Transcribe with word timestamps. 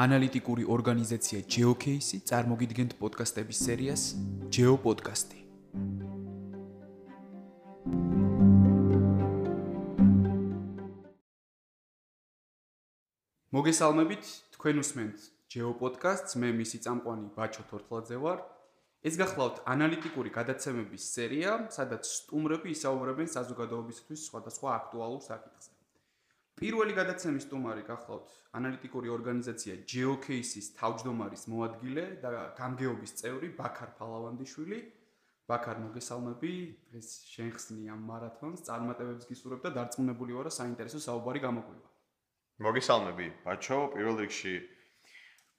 ანალიტიკური 0.00 0.62
ორგანიზაცია 0.74 1.38
GeoCase 1.52 2.18
წარმოგიდგენთ 2.28 2.92
პოდკასტების 3.00 3.58
სერიას 3.66 4.02
GeoPodcast-ი. 4.56 5.40
მოგესალმებით, 13.56 14.24
თქვენ 14.56 14.80
უსმენთ 14.84 15.18
GeoPodcast-ს, 15.52 16.38
მე 16.40 16.48
მისი 16.60 16.78
წამყვანი 16.86 17.28
ბაჩო 17.36 17.66
თორთლაძე 17.68 18.16
ვარ. 18.24 18.40
ეს 19.04 19.20
გახლავთ 19.20 19.60
ანალიტიკური 19.74 20.32
გადაცემების 20.38 21.04
სერია, 21.12 21.52
სადაც 21.76 22.08
სტუმრები 22.08 22.72
ისაუბრებენ 22.76 23.28
საზოგადოებისთვის 23.36 24.24
სხვადასხვა 24.28 24.68
აქტუალურ 24.80 25.22
საკითხზე. 25.28 25.79
პირველი 26.60 26.92
გადაცემის 26.92 27.46
სტუმარი 27.48 27.82
გახლავთ 27.88 28.32
ანალიტიკური 28.58 29.08
ორგანიზაცია 29.16 29.74
GeoCase-ის 29.90 30.66
თავმჯდომარის 30.76 31.44
მოადგილე 31.48 32.04
და 32.20 32.32
გამგეობის 32.58 33.14
წევრი 33.20 33.48
ბაქარ 33.56 33.94
ფალავანდიშვილი. 34.00 34.80
ბაქარ 35.48 35.80
მოგესალმები, 35.82 36.52
დღეს 36.92 37.08
შენხსნი 37.32 37.88
ამ 37.94 38.02
მარათონს, 38.10 38.60
წარმატებებს 38.68 39.24
გისურვებ 39.30 39.64
და 39.64 39.70
დარწმუნებული 39.78 40.36
ვარ, 40.36 40.46
რომ 40.46 40.56
საინტერესო 40.60 41.00
საუბარი 41.00 41.40
გამოგვივა. 41.48 41.88
მოგესალმები, 42.60 43.26
ბაჩო, 43.48 43.78
პირველ 43.96 44.16
რიგში 44.20 44.54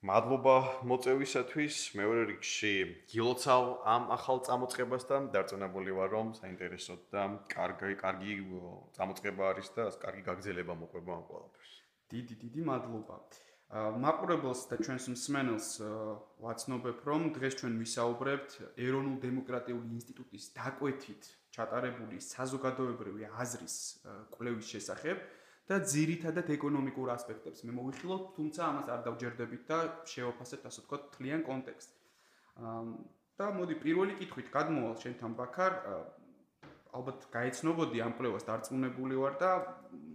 მადლობა 0.02 0.82
მოწევისათვის. 0.90 1.76
მეორე 1.94 2.22
რიგში 2.30 2.72
გილოცავ 3.12 3.64
ამ 3.86 4.08
ახალ 4.16 4.42
წამოწყებასთან. 4.48 5.30
დარწმუნებული 5.30 5.94
ვარ, 5.94 6.08
რომ 6.10 6.34
საინტერესოდ 6.38 7.00
და 7.14 7.22
კარგი 7.54 7.94
კარგი 8.02 8.34
წამოწყება 8.98 9.42
არის 9.54 9.68
და 9.78 9.84
კარგი 10.02 10.22
გაგზელება 10.26 10.74
მოყვება 10.82 11.10
ამ 11.18 11.24
ყველაფერს. 11.30 11.72
დიდი 12.10 12.34
დიდი 12.42 12.62
მადლობა. 12.66 13.16
მაყურებელს 13.72 14.62
და 14.68 14.76
ჩვენს 14.84 15.06
მსმენელს 15.14 15.68
ვაცნობებ, 16.44 16.98
რომ 17.08 17.22
დღეს 17.38 17.54
ჩვენ 17.62 17.74
ვისაუბრებთ 17.82 18.50
ეროვნულ 18.76 19.16
დემოკრატიული 19.22 19.88
ინსტიტუტის 19.96 20.44
დაკვეთით 20.58 21.22
ჩატარებული 21.56 22.16
საზოგადოებრივი 22.20 23.30
აზრის 23.32 23.76
კვლევის 24.34 24.66
შესახებ. 24.66 25.16
და 25.70 25.78
ძირითადად 25.92 26.48
ეკონომიკურ 26.56 27.12
ასპექტებს 27.14 27.62
მე 27.66 27.72
მოვიხილოთ, 27.78 28.24
თუმცა 28.36 28.60
ამას 28.66 28.88
არ 28.94 29.00
დავჯერდებით 29.06 29.62
და 29.70 29.78
შევაფასებთ 30.12 30.64
ასე 30.70 30.80
ვთქვათ 30.82 31.02
თლიან 31.16 31.42
კონტექსტს. 31.46 31.94
და 33.38 33.46
მოდი 33.58 33.74
პირველი 33.82 34.14
კითხვით 34.20 34.48
გადმოვალ 34.56 34.96
შენთან 35.02 35.32
ბაქარ. 35.38 35.72
ალბათ 36.92 37.24
გაეცნობოდი 37.32 38.02
ამ 38.04 38.12
კვლევას 38.18 38.44
დარწმუნებული 38.44 39.16
ვარ 39.16 39.34
და 39.40 39.50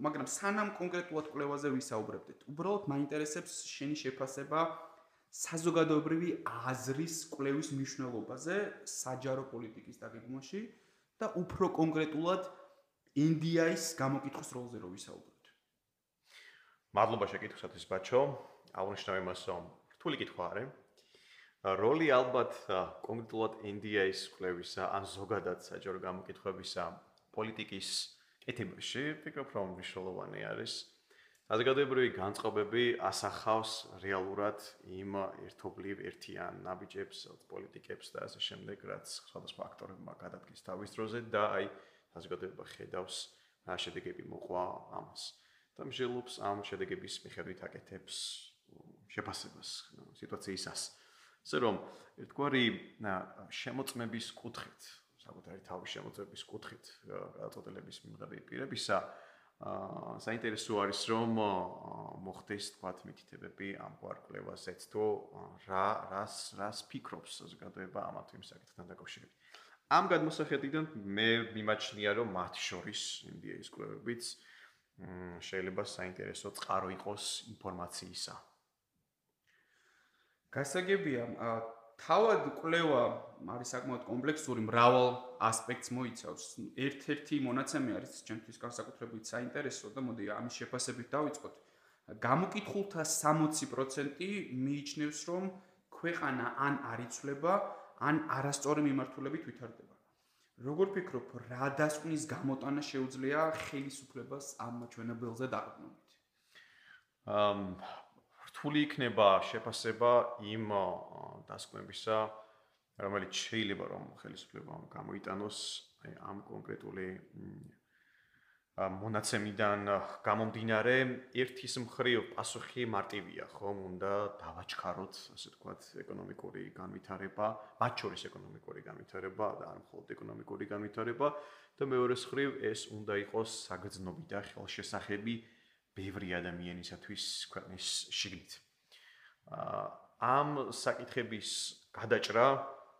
მაგრამ 0.05 0.27
სანამ 0.29 0.69
კონკრეტულად 0.77 1.29
კვლევაზე 1.33 1.71
ვისაუბრებდით, 1.73 2.43
უბრალოდ 2.53 2.83
მაინტერესებს 2.91 3.53
შენი 3.65 3.95
შეფასება 3.97 4.59
საზოგადოებრივი 5.37 6.29
აზრის 6.69 7.15
კვლევის 7.33 7.71
მნიშვნელობაზე 7.73 8.57
საჯარო 8.93 9.43
პოლიტიკის 9.53 9.97
დაგეგმვაში 10.03 10.61
და 11.17 11.27
უფრო 11.41 11.65
კონკრეტულად 11.81 12.45
ინდიაის 13.25 13.85
გამოკითხვის 13.97 14.49
როლზე 14.57 14.77
რო 14.85 14.89
ვისაუბროთ. 14.93 15.36
მადლობა 16.97 17.25
შეკითხვისათვის 17.29 17.85
ბაჩო. 17.93 18.19
აღნიშნავ 18.81 19.15
იმას, 19.21 19.41
რომ 19.53 19.63
რთული 19.93 20.17
კითხვა 20.17 20.45
არის. 20.49 20.69
როლი 21.77 22.07
ალბათ 22.09 22.53
კონკრეტულად 23.05 23.53
NDA-ის 23.69 24.21
კვლევისა 24.33 24.89
ან 24.97 25.05
ზოგადად 25.05 25.61
საჯარო 25.61 25.99
გამოკითხვებისა 26.01 26.83
პოლიტიკის 27.37 27.89
ეთიკაში, 28.49 29.03
ფიქრობ 29.21 29.49
რომ 29.53 29.67
მნიშვნელოვანი 29.77 30.41
არის. 30.49 30.73
საზოგადოებრივი 31.47 32.09
განწყობები 32.17 32.83
ასახავს 33.09 33.73
რეალურად 34.03 34.59
იმ 34.89 35.11
ერთობლივ 35.47 36.01
ერთიან 36.09 36.65
ნაბიჯებს, 36.65 37.17
პოლიტიკებს 37.51 38.07
და 38.17 38.25
ასე 38.25 38.39
შემდეგ, 38.47 38.77
რაც 38.89 39.05
სხვადასხვა 39.29 39.61
ფაქტორებმა 39.63 40.13
გადადგეს 40.23 40.65
თავის 40.65 40.89
დროზე 40.97 41.19
და 41.29 41.43
აი 41.61 41.65
საზოგადოება 42.17 42.65
ხედავს 42.73 43.17
რა 43.69 43.75
შედეგები 43.85 44.23
მოყვა 44.33 44.65
ამას. 44.97 45.23
და 45.77 45.85
მსჯელობს 45.87 46.33
ამ 46.41 46.63
შედეგების 46.65 47.15
მიხედვით 47.25 47.59
აკეთებს 47.67 48.15
შეფასებას 49.13 49.69
სიტუაციისას. 50.19 50.81
ასე 51.45 51.57
რომ 51.63 51.75
ერთგვარი 52.21 52.65
შემოწმების 53.61 54.27
კუთხით, 54.41 54.81
საკუთარი 55.23 55.61
თავის 55.69 55.89
შემოწმების 55.95 56.41
კუთხით 56.49 56.85
გადაწყვეტილების 57.07 57.97
მიღების 58.03 58.45
პირებისა 58.49 58.97
აა 58.97 59.27
საინტერესო 60.21 60.75
არის 60.85 60.99
რომ 61.09 61.31
მოხდეს 62.21 62.65
თქვათ 62.77 62.99
მითითებები 63.09 63.69
ამ 63.81 63.95
კვარკლევაზეც 63.97 64.85
თუ 64.93 65.05
რა 65.65 65.85
რას 66.13 66.35
რას 66.59 66.83
ფიქრობს 66.91 67.41
საზოგადოება 67.41 68.03
ამ 68.05 68.21
თემ 68.29 68.43
საკითხთან 68.45 68.85
დაკავშირებით. 68.93 69.33
ამ 69.97 70.03
გადმოსახედიდან 70.13 70.85
მე 71.17 71.29
მიმაჩნია 71.57 72.11
რომ 72.21 72.29
მათ 72.37 72.53
შორის 72.67 73.01
ინდიის 73.33 73.67
კვლევებიც 73.73 74.23
შეიძლება 74.97 75.83
საინტერესო 75.85 76.51
წყარო 76.57 76.89
იყოს 76.97 77.25
ინფორმაციისა. 77.53 78.35
გასაგებია, 80.57 81.23
თავად 82.01 82.41
კვლევა 82.61 83.01
არის 83.53 83.71
საკმაოდ 83.73 84.03
კომპლექსური, 84.09 84.61
მრავალ 84.69 85.07
ასპექტს 85.49 85.89
მოიცავს. 85.97 86.45
ერთ-ერთი 86.87 87.35
მონაცემი 87.47 87.91
არის 87.97 88.13
ჩემთვის 88.27 88.57
განსაკუთრებით 88.65 89.23
საინტერესო 89.33 89.93
და 89.93 90.01
მოდი 90.07 90.29
ამის 90.37 90.53
შეფასებით 90.61 91.07
დავიწყოთ. 91.13 91.55
გამოკითხულთა 92.27 93.03
60% 93.03 94.53
მიიჩნევს, 94.65 95.19
რომ 95.29 95.43
ქვეყანა 95.97 96.45
ან 96.67 96.73
არიცვლება, 96.93 97.53
ან 98.07 98.15
არასწორი 98.37 98.81
მიმართულებით 98.87 99.43
ვითარდება. 99.49 99.96
როგორ 100.65 100.89
ფიქრობ, 100.95 101.33
რა 101.51 101.69
დასკვნის 101.77 102.23
გამოტანა 102.31 102.81
შეუძლია 102.81 103.41
ხელისუფლებას 103.67 104.45
ამ 104.65 104.87
ჩვენებელზე 104.93 105.47
დაყრდნობით? 105.53 106.15
ამ 107.27 107.59
რთული 108.49 108.81
იქნება 108.87 109.27
შეფასება 109.49 110.11
იმ 110.41 110.65
დასკვნებისა, 111.51 112.17
რომელიც 113.05 113.33
შეიძლება 113.37 113.85
რომ 113.93 114.05
ხელისუფლებამ 114.17 114.83
გამოიტანოს 114.97 115.59
ამ 116.25 116.37
კონკრეტული 116.49 117.07
მონაცემიდან 118.77 119.89
გამომდინარე 120.21 120.95
ერთის 121.33 121.75
მხრივ 121.81 122.27
პასუხი 122.37 122.83
მარტივია 122.93 123.47
ხომ? 123.49 123.77
უნდა 123.89 124.11
დავაჩქაროთ 124.37 125.17
ასე 125.33 125.49
ვთქვათ 125.49 125.87
ეკონომიკური 126.05 126.63
განვითარება 126.77 127.47
მათ 127.81 127.93
შორის 128.05 128.21
ეკონომიკური 128.29 128.85
განვითარება 128.85 129.47
და 129.57 129.65
არ 129.73 129.79
მხოლოდ 129.81 130.13
ეკონომიკური 130.17 130.65
განვითარება 130.69 131.27
და 131.73 131.83
მეორე 131.89 132.15
მხრივ 132.21 132.49
ეს 132.69 132.81
უნდა 132.93 133.13
იყოს 133.25 133.49
საგრძნობი 133.65 134.23
და 134.29 134.39
ხელშესახები 134.45 135.35
ბევრი 135.97 136.29
ადამიანისათვის 136.37 137.23
ქვეყნის 137.49 137.87
შიგნით. 138.13 138.51
ამ 140.21 140.49
საკითხების 140.69 141.49
გადაჭრა 141.97 142.47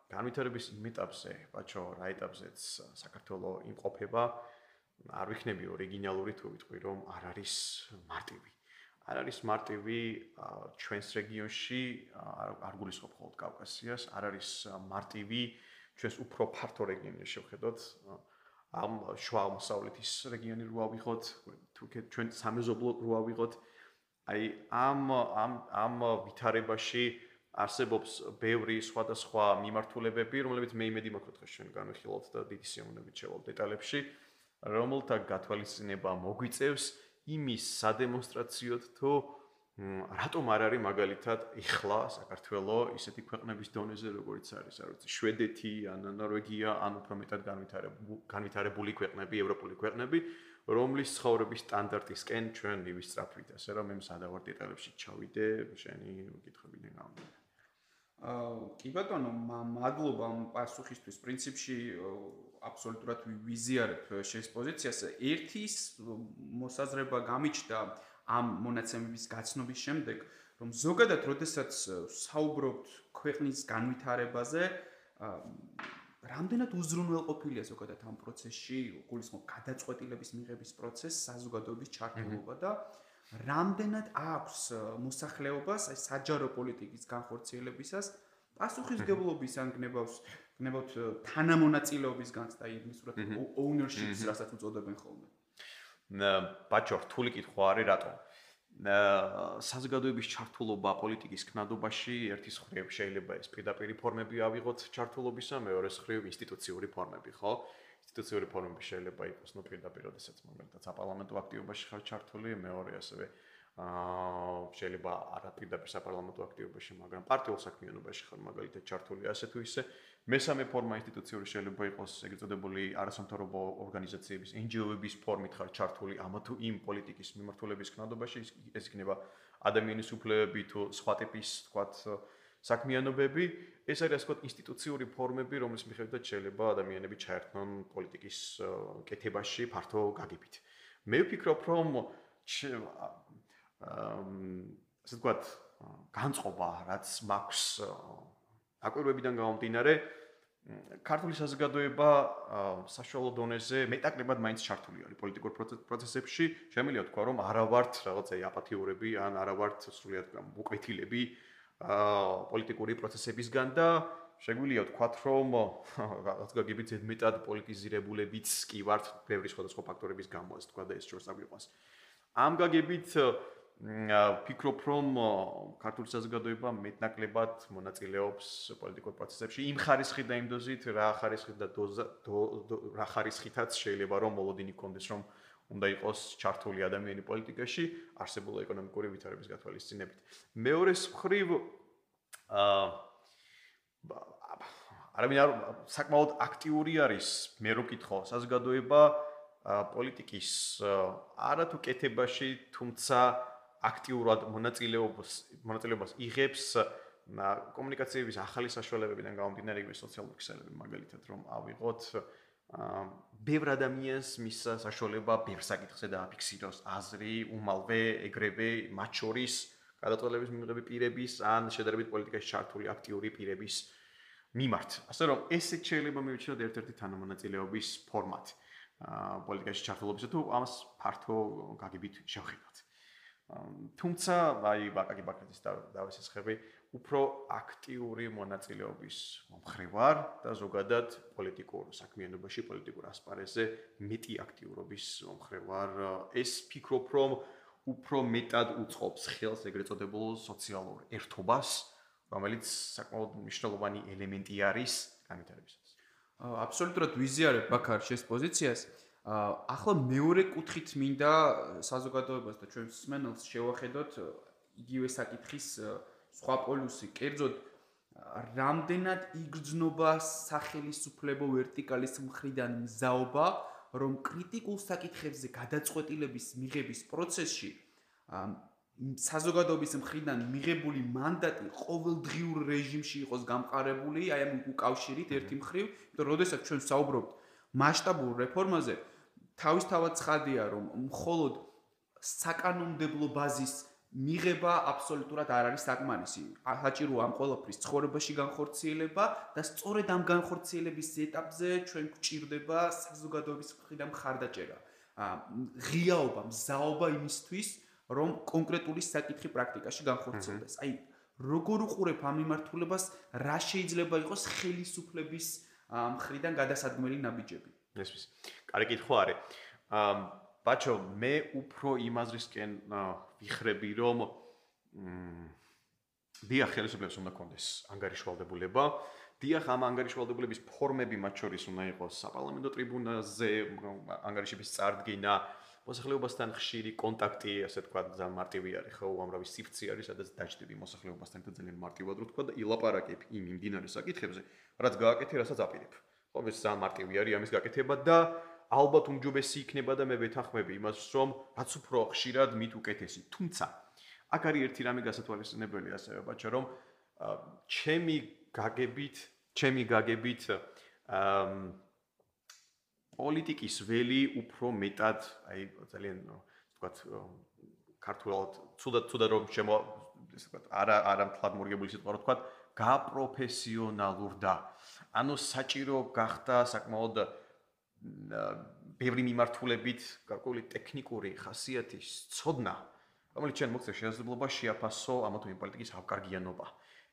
განვითარების 0.10 0.66
იმ 0.74 0.86
ეტაპზე 0.90 1.32
ბაჩო 1.54 1.82
რა 2.02 2.06
ეტაპზეც 2.18 2.58
საქართველოს 2.98 3.66
იმყოფება 3.70 4.24
არ 5.14 5.28
ვიქნები 5.32 5.66
ორიგინალური 5.76 6.34
თუ 6.40 6.52
ვიტყვი 6.54 6.78
რომ 6.84 6.98
არ 7.16 7.24
არის 7.32 7.54
მარტივი. 8.12 8.52
არ 9.08 9.18
არის 9.24 9.38
მარტივი 9.48 10.00
ჩვენს 10.84 11.08
რეგიონში, 11.18 11.82
არ 12.68 12.74
გულისხმობ 12.80 13.12
მხოლოდ 13.16 13.36
კავკასიას, 13.44 14.04
არ 14.12 14.24
არის 14.32 14.50
მარტივი 14.92 15.44
ჩვენს 15.98 16.16
უფრო 16.28 16.44
ფართო 16.56 16.84
რეგიონში 16.92 17.28
შევხედოთ 17.34 17.80
ამ 18.76 19.16
შუა 19.16 19.42
აღმოსავლეთის 19.48 20.12
რეგიონი 20.34 20.68
რო 20.68 20.80
ავიღოთ, 20.88 21.24
თუ 21.72 21.84
ჩვენ 22.12 22.28
სამეზობლო 22.36 22.90
რო 23.00 23.14
ავიღოთ, 23.24 23.54
აი 24.28 24.44
ამ 24.76 25.02
ამ 25.16 25.54
ამ 25.72 25.96
ვითარებაში 26.28 27.04
არსებობს 27.58 28.12
ბევრი 28.44 28.78
სხვადასხვა 28.84 29.46
მიმართულებები, 29.64 30.38
რომლებიც 30.46 30.76
მე 30.78 30.86
იმედი 30.92 31.10
მაქვს 31.16 31.40
რომ 31.42 31.52
ჩვენ 31.56 31.70
განვიხილოთ 31.78 32.26
და 32.36 32.42
დიდი 32.52 32.68
სიამოვნებით 32.72 33.16
შევალთ 33.24 33.44
დეტალებში. 33.50 34.00
რომელთა 34.66 35.18
გათვალისწინება 35.30 36.12
მოგვიწევს 36.24 36.86
იმის 37.38 37.64
სადემონსტრაციოდ 37.82 38.84
თუ 38.98 39.12
რატომ 39.78 40.48
არ 40.50 40.62
არის 40.68 40.82
მაგალითად 40.82 41.40
ეხლა 41.62 42.00
საქართველოს 42.10 42.98
ისეთი 42.98 43.22
ქვეყნების 43.30 43.70
დონეზე 43.78 44.10
როგორიც 44.16 44.48
არის 44.58 44.78
არ 44.82 44.90
ვიცი 44.90 45.10
შვედეთი 45.14 45.74
ან 45.94 46.08
ნორვეგია 46.18 46.72
ან 46.82 46.98
უფრო 47.02 47.18
მეტად 47.22 47.42
განვითარებული 47.46 48.18
განვითარებული 48.34 48.96
ქვეყნები 48.98 49.42
ევროპული 49.46 49.78
ქვეყნები 49.78 50.20
რომლის 50.68 51.14
ცხოვრების 51.16 51.62
სტანდარტისკენ 51.64 52.50
ჩვენ 52.58 52.82
მივისწრაფვით 52.88 53.52
ასე 53.56 53.76
რომ 53.78 53.86
მე 53.94 53.96
სადავარ 54.08 54.42
დეტალებში 54.50 54.92
ჩავიდე 55.04 55.46
შენი 55.84 56.12
კითხვებიდან 56.44 56.94
გამომდინარე. 56.98 57.38
აა 58.18 58.50
კი 58.82 58.90
ბატონო 58.98 59.32
მადლობა 59.78 60.26
ამ 60.28 60.42
პასუხისთვის. 60.58 61.22
პრინციპში 61.24 61.78
აბსოლუტურად 62.70 63.20
ვიზიარებ 63.48 64.04
შეს 64.28 64.48
პოზიციას. 64.56 64.98
ერთის 65.18 65.76
მოსაზრება 66.62 67.18
გამიჩნდა 67.32 67.78
ამ 68.28 68.46
მონაცემების 68.66 69.24
გაცნობის 69.32 69.80
შემდეგ, 69.88 70.18
რომ 70.60 70.70
ზოგადად, 70.74 71.22
როდესაც 71.32 71.72
საუბრობთ 72.28 72.86
ქვეყნის 73.14 73.60
განვითარებაზე, 73.72 74.64
რამდენად 76.28 76.72
უზრუნველყოფილია 76.76 77.64
ზოგადად 77.72 78.00
ამ 78.10 78.16
პროცესში, 78.20 78.80
გულისხმობ 79.10 79.44
გადაწყვეტილების 79.48 80.30
მიღების 80.38 80.72
პროცესს, 80.80 81.20
საზოგადოების 81.30 81.90
ჩართულობა 81.98 82.56
და 82.64 82.72
რამდენად 83.48 84.12
აქვს 84.16 84.60
მოსახლეობას 85.04 85.88
აი 85.92 85.98
საჯარო 86.00 86.48
პოლიტიკის 86.58 87.04
განხორციელებისას 87.12 88.08
პასუხისგებლობის 88.60 89.54
ან 89.62 89.74
გნებავს 89.78 90.14
გნებავთ 90.58 90.94
თანამონაწილეობის 91.30 92.30
განცდა 92.34 92.70
იმის 92.74 93.02
სურათ 93.02 93.18
ownership-ს 93.62 94.26
რასაც 94.30 94.54
უწოდებენ 94.58 94.96
ხოლმე. 95.02 95.28
ბაჭო 96.72 96.98
რთული 97.06 97.30
კითხვა 97.36 97.64
არის 97.72 97.88
რატომ? 97.92 98.16
საზოგადოების 98.78 100.28
ჩართულობა 100.34 100.92
პოლიტიკის 101.02 101.44
კნადობაში 101.50 102.16
ერთის 102.34 102.58
ხრივ 102.62 102.90
შეიძლება 102.94 103.38
ეს 103.42 103.48
პირდაპირ 103.50 103.94
ფორმები 103.98 104.38
ავიღოთ 104.48 104.86
ჩართულობისა, 104.94 105.58
მეორეს 105.66 105.98
ხრივ 106.06 106.30
ინსტიტუციური 106.30 106.88
ფორმები, 106.94 107.32
ხო? 107.42 107.54
ინსტიტუციური 108.06 108.46
ფორმები 108.54 108.82
შეიძლება 108.90 109.24
იყოს 109.34 109.52
ნუ 109.58 109.62
პირდაპირ, 109.66 110.02
როდესაც 110.10 110.38
მაგალითად 110.46 110.82
საპარლამენტო 110.86 111.34
აქტივობაში 111.42 111.86
ხარ 111.90 112.02
ჩართული, 112.06 112.50
მეორე 112.62 112.92
ასევე 113.02 113.26
აა 113.78 114.74
შეიძლება 114.74 115.12
არაპირდაპირ 115.38 115.90
საპარლამენტო 115.94 116.42
აქტივობაში, 116.48 116.92
მაგრამ 116.98 117.24
პარტიულ 117.30 117.60
საქმიანობაში 117.62 118.24
ხარ 118.30 118.40
მაგალითად 118.48 118.84
ჩართული 118.90 119.30
ასე 119.30 119.46
თუ 119.54 119.58
ისე. 119.62 119.82
მესამე 120.34 120.64
ფორმა 120.72 120.98
ინსტიტუციური 121.00 121.46
შეიძლება 121.54 121.84
იყოს 121.94 122.14
ეგრეთ 122.28 122.42
წოდებული 122.42 122.84
არასამთავრობო 123.02 123.62
ორგანიზაციების 123.86 124.50
NGO-ების 124.66 125.14
ფორმით 125.24 125.54
ხარ 125.58 125.70
ჩართული 125.78 126.16
ამა 126.26 126.40
თუ 126.42 126.54
იმ 126.68 126.76
პოლიტიკის 126.88 127.30
მიმართულების 127.38 127.90
კნადობაში, 127.96 128.40
ეს 128.74 128.86
იქნება 128.90 129.14
ადამიანის 129.70 130.10
უფლებები 130.18 130.62
თუ 130.74 130.80
სხვა 130.98 131.14
ტიპის, 131.22 131.50
თქვათ, 131.70 131.94
საქმიანობები. 132.68 133.44
ეს 133.88 134.02
არის 134.04 134.14
ასე 134.18 134.26
ვთქვათ 134.26 134.40
ინსტიტუციური 134.48 135.06
ფორმები, 135.16 135.56
რომლის 135.64 135.84
მიხედვითაც 135.88 136.24
შეიძლება 136.28 136.64
ადამიანები 136.76 137.16
ჩაერთონ 137.24 137.70
პოლიტიკის 137.94 138.38
კეთებაში 139.08 139.64
ფართო 139.72 140.02
გაგებით. 140.18 140.54
მე 141.08 141.18
ვფიქრობ, 141.24 141.62
რომ 141.72 141.88
ასე 143.82 145.14
ვთქვათ, 145.18 145.44
განწყობა, 146.18 146.70
რაც 146.90 147.08
მაქვს 147.30 147.64
აკვირვებიდან 148.88 149.34
გამომდინარე, 149.38 149.94
ქართული 151.08 151.32
საზოგადოება 151.32 152.10
საშუალო 152.92 153.32
დონეზე 153.40 153.88
მეტაკლებად 153.88 154.42
მაინც 154.44 154.60
ჩართული 154.68 155.06
არის 155.08 155.18
პოლიტიკურ 155.22 155.52
პროცესებში. 155.88 156.46
შემიძლია 156.76 157.04
თქვა, 157.08 157.22
რომ 157.24 157.38
არა 157.40 157.64
ვართ 157.72 157.94
რაღაცა 158.04 158.36
აპათიურები 158.52 159.10
ან 159.16 159.40
არა 159.40 159.54
ვართ 159.56 159.88
სრულიად 159.88 160.28
მოკვეთილები 160.58 161.22
პოლიტიკური 162.52 162.94
პროცესებისგან 163.00 163.68
და 163.80 163.88
შეგვიძლია 164.44 164.84
თქვა, 164.92 165.08
რომ 165.24 165.48
რაღაც 166.28 166.52
გაგებით 166.58 166.90
მეტად 167.00 167.36
პოლიტიზირებულებიც 167.48 168.48
კი 168.70 168.80
ვართ 168.86 169.06
ბევრი 169.30 169.50
სხვადასხვა 169.50 169.82
ფაქტორების 169.88 170.28
გამო, 170.28 170.52
ასე 170.60 170.68
თქვა 170.74 170.84
და 170.84 170.94
ეს 171.00 171.06
შორს 171.10 171.32
აგვიყვანს. 171.32 171.66
ამ 172.38 172.54
გაგებით 172.60 173.08
ფიქრობ 173.78 174.80
რომ 174.90 175.08
ქართული 175.78 176.10
საზოგადოება 176.10 176.72
მეტნაკლებად 176.82 177.68
მონაწილეობს 177.70 178.74
პოლიტიკურ 178.82 179.14
პროცესებში. 179.14 179.70
იმ 179.70 179.78
ხარისხით 179.78 180.26
და 180.26 180.36
იმ 180.42 180.48
დოზით 180.50 180.84
რა 180.98 181.14
ხარისხით 181.22 181.58
და 181.62 181.68
დოზა 181.78 182.06
რა 182.98 183.06
ხარისხითაც 183.06 183.78
შეიძლება 183.78 184.18
რომ 184.18 184.34
მოლოდინი 184.42 184.74
კონდეს 184.74 185.06
რომ 185.14 185.22
უნდა 185.78 185.88
იყოს 185.94 186.20
ჩართული 186.42 186.82
ადამიანი 186.90 187.22
პოლიტიკაში 187.22 187.84
არსებული 188.18 188.66
ეკონომიკური 188.66 189.08
ვითარების 189.14 189.46
გათვალისწინებით. 189.46 190.18
მეორე 190.58 190.94
მხრივ 190.98 191.48
აა 192.50 192.86
არავინ 195.18 195.38
არ 195.42 195.52
საკმაოდ 195.94 196.34
აქტიური 196.46 196.94
არის 197.06 197.28
მე 197.62 197.72
რო 197.78 197.84
კითხო 197.94 198.18
საზოგადოება 198.26 199.02
პოლიტიკის 199.94 200.50
არათუ 201.36 201.78
კეთებაში 201.84 202.50
თუმცა 202.74 203.20
აქტიურად 203.84 204.48
მონაწილეობას 204.54 205.32
მონაწილეობას 205.68 206.16
იღებს 206.28 206.66
კომუნიკაციების 207.76 208.38
ახალი 208.40 208.70
საშუალებებიდან 208.72 209.36
გამომდინარე 209.36 209.84
ის 209.84 210.00
სოციალური 210.06 210.36
ქსელები 210.40 210.76
მაგალითად 210.82 211.22
რომ 211.32 211.42
ავიღოთ 211.60 212.02
ბევრ 213.48 213.70
ადამიანს 213.76 214.30
მის 214.44 214.60
საშუალება 214.84 215.36
ბევრ 215.48 215.62
საკითხზე 215.64 216.08
დააფიქსიროს. 216.12 216.78
აზრი 216.84 217.36
უმალვე 217.58 218.02
ეგრევე 218.28 218.70
მათ 218.92 219.12
შორის 219.22 219.54
გადაწყვეტილების 220.04 220.52
მიღები 220.56 220.84
პირების 220.88 221.34
ან 221.44 221.72
შედარებით 221.76 222.08
პოლიტიკაში 222.12 222.48
ჩართული 222.54 222.86
აქტიური 222.96 223.30
პირების 223.38 223.76
მიმართ. 224.56 224.92
ასე 225.12 225.24
რომ 225.32 225.40
ესე 225.52 225.76
შეიძლება 225.84 226.20
მივიჩნიოთ 226.28 226.60
ერთ-ერთი 226.68 226.94
თანამონაწილეობის 227.02 227.88
ფორმატი 228.10 228.54
პოლიტიკაში 229.48 229.82
ჩართულობისა 229.88 230.28
თუ 230.34 230.40
ამას 230.58 230.74
ფართო 231.02 231.38
გაგებით 231.82 232.16
შევხედოთ 232.26 232.87
თუმცა 233.48 234.34
აი 234.68 234.90
ბაკაკი 234.92 235.24
ბაკაკის 235.24 235.62
დავესესხები 235.96 236.56
უფრო 236.98 237.20
აქტიური 237.56 238.28
მონაწილეობის 238.36 239.18
მომხრევარ 239.54 240.18
და 240.44 240.52
ზოგადად 240.62 241.16
პოლიტიკურ 241.38 241.94
საქმიანობაში 241.96 242.64
პოლიტიკურ 242.68 243.08
ასპარეზზე 243.12 243.66
მეტი 244.12 244.36
აქტიურობის 244.44 245.06
მომხრევარ 245.30 245.96
ეს 246.44 246.52
ფიქრობ 246.74 247.16
რომ 247.16 247.38
უფრო 247.88 248.24
მეტად 248.36 248.76
უწყობს 248.84 249.24
ხელს 249.40 249.64
ეგრეთ 249.72 249.92
წოდებულ 249.96 250.36
სოციალურ 250.44 251.08
ერთობას 251.16 251.70
რომელიც 252.36 252.68
საკმაოდ 252.68 253.36
მნიშვნელოვანი 253.48 254.00
ელემენტი 254.12 254.56
არის 254.70 254.94
განვითარებისას. 255.32 255.92
აბსოლუტურად 256.68 257.16
ვიზიარებ 257.16 257.72
ბაქარ 257.72 258.04
შეს 258.04 258.28
პოზიციას 258.28 258.84
ახლა 259.28 259.94
მეორე 260.08 260.44
კუთხით 260.56 260.94
მინდა 260.96 261.32
საზოგადოებას 261.84 262.58
და 262.64 262.66
ჩვენს 262.72 263.00
სმენელს 263.04 263.42
შევახედოთ 263.44 264.12
იგივე 264.84 265.08
საკითხის 265.12 265.68
სხვა 266.38 266.56
პოლუსი. 266.64 267.08
კერძოდ 267.18 267.56
რამდენად 268.56 269.22
იგრძნობა 269.42 270.12
სახელმწიფო 270.24 271.46
ვერტიკალის 271.58 272.16
მხრიდან 272.24 272.72
მზაობა, 272.88 273.48
რომ 274.00 274.14
კრიტიკულ 274.24 274.78
საკითხებზე 274.84 275.48
გადაწყვეტილების 275.60 276.48
მიღების 276.62 277.00
პროცესში 277.12 277.70
საზოგადოების 279.28 279.94
მხრიდან 280.02 280.40
მიღებული 280.56 281.02
მანდატი 281.18 281.68
ყოველდღიურ 281.84 282.58
რეჟიმში 282.72 283.18
იყოს 283.28 283.44
გამყარებული, 283.52 284.22
აი 284.34 284.42
ამ 284.48 284.54
უკავშირით 284.74 285.30
ერთი 285.38 285.56
მხრივ, 285.62 285.86
იმიტომ 285.86 286.26
რომ 286.28 286.40
შესაძლოა 286.42 286.68
ჩვენ 286.68 286.82
საუბრობთ 286.92 287.30
მასშტაბურ 287.78 288.34
რეფორმაზე, 288.42 288.96
თავისთავად 289.62 290.14
ცხადია 290.22 290.64
რომ 290.74 290.86
მხოლოდ 291.10 291.54
საკანონმდებლო 292.22 293.28
ბაზის 293.38 293.74
მიღება 294.18 294.74
აბსოლუტურად 294.92 295.50
არ 295.52 295.66
არის 295.70 295.84
საკმარისი. 295.88 296.44
საჭირო 296.64 297.20
ამ 297.26 297.34
ყოველფრის 297.38 297.78
ცხოვრებაში 297.84 298.34
განხორციელება 298.42 299.26
და 299.56 299.62
სწორედ 299.70 300.08
ამ 300.16 300.22
განხორციელების 300.32 301.10
ეტაპზე 301.28 301.70
ჩვენ 301.92 302.06
გვჭირდება 302.16 302.80
საზოგადოების 303.02 303.70
მხრიდან 303.78 304.10
ხარდაჭერა. 304.20 304.78
ღიაობა, 305.88 306.42
მზაობა 306.50 307.08
იმისთვის, 307.18 307.68
რომ 308.18 308.30
კონკრეტული 308.48 309.02
საკითხი 309.02 309.50
პრაქტიკაში 309.56 310.02
განხორციელდეს. 310.08 310.74
აი, 310.82 310.92
როგორ 311.52 311.80
უყურებ 311.86 312.22
ამ 312.24 312.36
მიმართულებას, 312.42 313.04
რა 313.46 313.58
შეიძლება 313.70 314.16
იყოს 314.24 314.42
ხელისუფლების 314.58 315.48
მხრიდან 315.92 316.54
გადასადგმელი 316.62 317.18
ნაბიჯები? 317.26 317.77
ესვის. 318.06 318.24
კარი 318.70 318.86
კითხვა 318.92 319.16
არის. 319.24 319.38
აა 319.88 320.14
ბაჩო, 320.68 320.94
მე 321.16 321.34
უფრო 321.56 321.96
იმაზრისკენ 322.04 322.72
ვიხრები, 323.40 323.92
რომ 323.96 324.18
დიახ, 326.44 326.70
ხელისუფლებას 326.76 327.18
უნდა 327.24 327.32
კონდეს 327.38 327.68
ანგარიშვალდებულება. 327.96 328.84
დიახ, 329.42 329.64
ამ 329.74 329.82
ანგარიშვალდებულების 329.88 330.60
ფორმები 330.68 331.16
მათ 331.24 331.34
შორის 331.40 331.64
უნდა 331.72 331.84
იყოს 331.94 332.14
საპარლამენტო 332.26 332.70
ტრიბუნაზე 332.76 333.52
ანგარიშების 334.28 334.70
წარდგენა, 334.76 335.34
მოსახლეობასთან 335.88 336.50
ხშირი 336.58 336.92
კონტაქტი, 337.00 337.54
ასე 337.64 337.80
თქვა, 337.88 338.02
ძალიან 338.20 338.34
მარტივი 338.36 338.72
არის, 338.82 338.94
ხო, 339.00 339.08
უამრავი 339.08 339.48
სიფცი 339.48 339.86
არის, 339.94 340.10
სადაც 340.12 340.28
დაჭდები 340.36 340.76
მოსახლეობასთან 340.84 341.48
და 341.48 341.52
ძალიან 341.56 341.78
მარტივად 341.80 342.16
რო 342.20 342.28
თქვა 342.34 342.44
და 342.50 342.54
ილაპარაკებ 342.60 343.20
იმ 343.32 343.44
იმდინარე 343.56 343.88
საკითხებზე, 343.88 344.42
რაც 344.84 344.94
გააკეთე, 345.00 345.34
რასაც 345.48 345.60
აპირებ. 345.64 345.94
ეს 346.46 346.58
ძალიან 346.64 346.80
მარტივი 346.84 347.14
არის 347.22 347.34
ამის 347.38 347.52
გაკეთება 347.58 347.96
და 348.06 348.18
ალბათ 348.68 349.06
უმჯობესი 349.12 349.58
იქნება 349.64 349.94
და 349.96 350.04
მე 350.06 350.16
ვეთანხმები 350.22 350.74
იმას, 350.78 350.98
რომ 351.16 351.30
რაც 351.58 351.72
უფრო 351.80 351.98
ხშირად 352.12 352.50
მით 352.60 352.74
უკეთესი. 352.78 353.20
თუმცა 353.32 353.66
აქ 354.36 354.42
არის 354.52 354.62
ერთი 354.68 354.82
რამე 354.84 355.02
გასათვალისწინებელი 355.08 355.90
ასევე, 355.96 356.20
ბაჭო, 356.28 356.50
რომ 356.52 356.64
ჩემი 357.72 358.18
გაგებით, 358.52 359.16
ჩემი 359.56 359.84
გაგებით 359.88 360.42
აა 360.52 361.48
პოლიტიკის 363.18 363.76
ველი 363.90 364.22
უფრო 364.46 364.68
მეტად, 364.78 365.20
აი 365.50 365.62
ძალიან 365.90 366.18
ვთქვათ, 366.28 366.96
ქართულად 368.04 368.52
თუდად 368.78 369.04
თუდად 369.10 369.30
რომ 369.34 369.48
შემო 369.52 369.78
ესე 370.38 370.48
ვთქვათ 370.48 370.66
არა 370.82 370.98
არა 371.12 371.26
მთლად 371.32 371.54
მორგებული 371.60 371.90
სიტყვა 371.94 372.14
რო 372.14 372.20
ვთქვათ 372.22 372.44
გაპროფესიონალურდა 372.78 374.54
ანუ 375.18 375.36
საჭირო 375.42 375.98
გახდა 376.14 376.58
საკმაოდ 376.74 377.16
ბევრი 379.02 379.24
მიმართულებით 379.30 380.02
გარკვეული 380.30 380.62
ტექნიკური 380.74 381.32
ხასიათის 381.42 382.10
ცოდნა 382.38 382.76
რომელიც 383.38 383.56
ჩვენ 383.62 383.72
მოგწევს 383.74 383.98
შესაძლებლობა 384.02 384.48
შეაფასო 384.58 385.16
ამა 385.30 385.38
თუ 385.42 385.48
იმ 385.54 385.58
პოლიტიკის 385.62 385.92
ავკარგიანობა. 386.02 386.66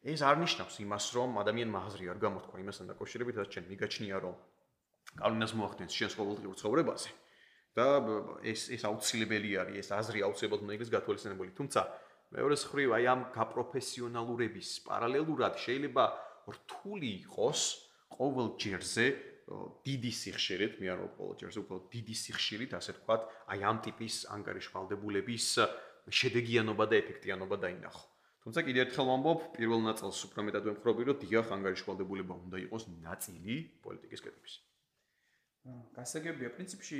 ეს 0.04 0.20
არ 0.20 0.36
ნიშნავს 0.44 0.74
იმას 0.84 1.04
რომ 1.16 1.30
ადამიანმა 1.44 1.78
აზრი 1.88 2.04
არ 2.12 2.18
გამოთქვა 2.24 2.56
იმასთან 2.64 2.86
დაკავშირებით 2.92 3.34
რაც 3.40 3.48
ჩვენ 3.52 3.64
მიგაჩნია 3.72 4.16
რომ 4.24 4.34
კანონას 5.20 5.52
მოახდენს 5.56 5.92
შენს 5.98 6.14
ყოველდღიურ 6.20 6.56
ცხოვრებაზე 6.60 7.10
და 7.76 7.86
ეს 8.52 8.60
ეს 8.76 8.82
აუცილებელი 8.88 9.50
არის 9.64 9.76
ეს 9.80 9.88
აზრი 10.00 10.18
აუცილებლად 10.28 10.60
უნდა 10.64 10.74
იყოს 10.76 10.90
გათვალისწინებული. 10.96 11.50
თუმცა 11.58 11.80
მეორე 12.36 12.56
მხრივ 12.60 12.88
აი 12.96 13.04
ამ 13.14 13.20
გაპროფესიონალურების 13.36 14.68
პარალელურად 14.88 15.54
შეიძლება 15.64 16.04
რთული 16.52 17.08
იყოს 17.24 17.60
ყოველ 18.14 18.48
ჯერზე 18.62 19.06
დიდი 19.84 20.10
სიხშირით, 20.16 20.78
მე 20.80 20.86
არ 20.94 20.98
ვარ 21.04 21.10
ყოველ 21.18 21.34
ჯერზე 21.42 21.58
უფრო 21.64 21.76
დიდი 21.92 22.14
სიხშირით, 22.16 22.70
ასე 22.78 22.90
ვთქვათ, 22.96 23.22
აი 23.52 23.60
ამ 23.70 23.78
ტიპის 23.84 24.14
ანგარიშვალდებულების 24.34 25.48
შედეგიანობა 26.08 26.84
და 26.88 26.94
ეფექტიანობა 27.02 27.56
დაინახო. 27.64 28.04
თუმცა 28.44 28.60
კიდევ 28.64 28.80
ერთხელ 28.84 29.06
ვამბობ, 29.08 29.40
პირველ 29.56 29.80
ნაწილს 29.88 30.20
უფრო 30.28 30.40
მეტად 30.48 30.62
ვემხრობი, 30.68 31.02
რომ 31.08 31.20
დიახ 31.24 31.46
ანგარიშვალდებულება 31.58 32.34
უნდა 32.44 32.56
იყოს 32.68 32.84
ნაწილი 33.04 33.54
პოლიტიკის 33.84 34.20
კეთების. 34.24 34.54
გასაგებია 35.96 36.48
პრინციპში 36.56 36.98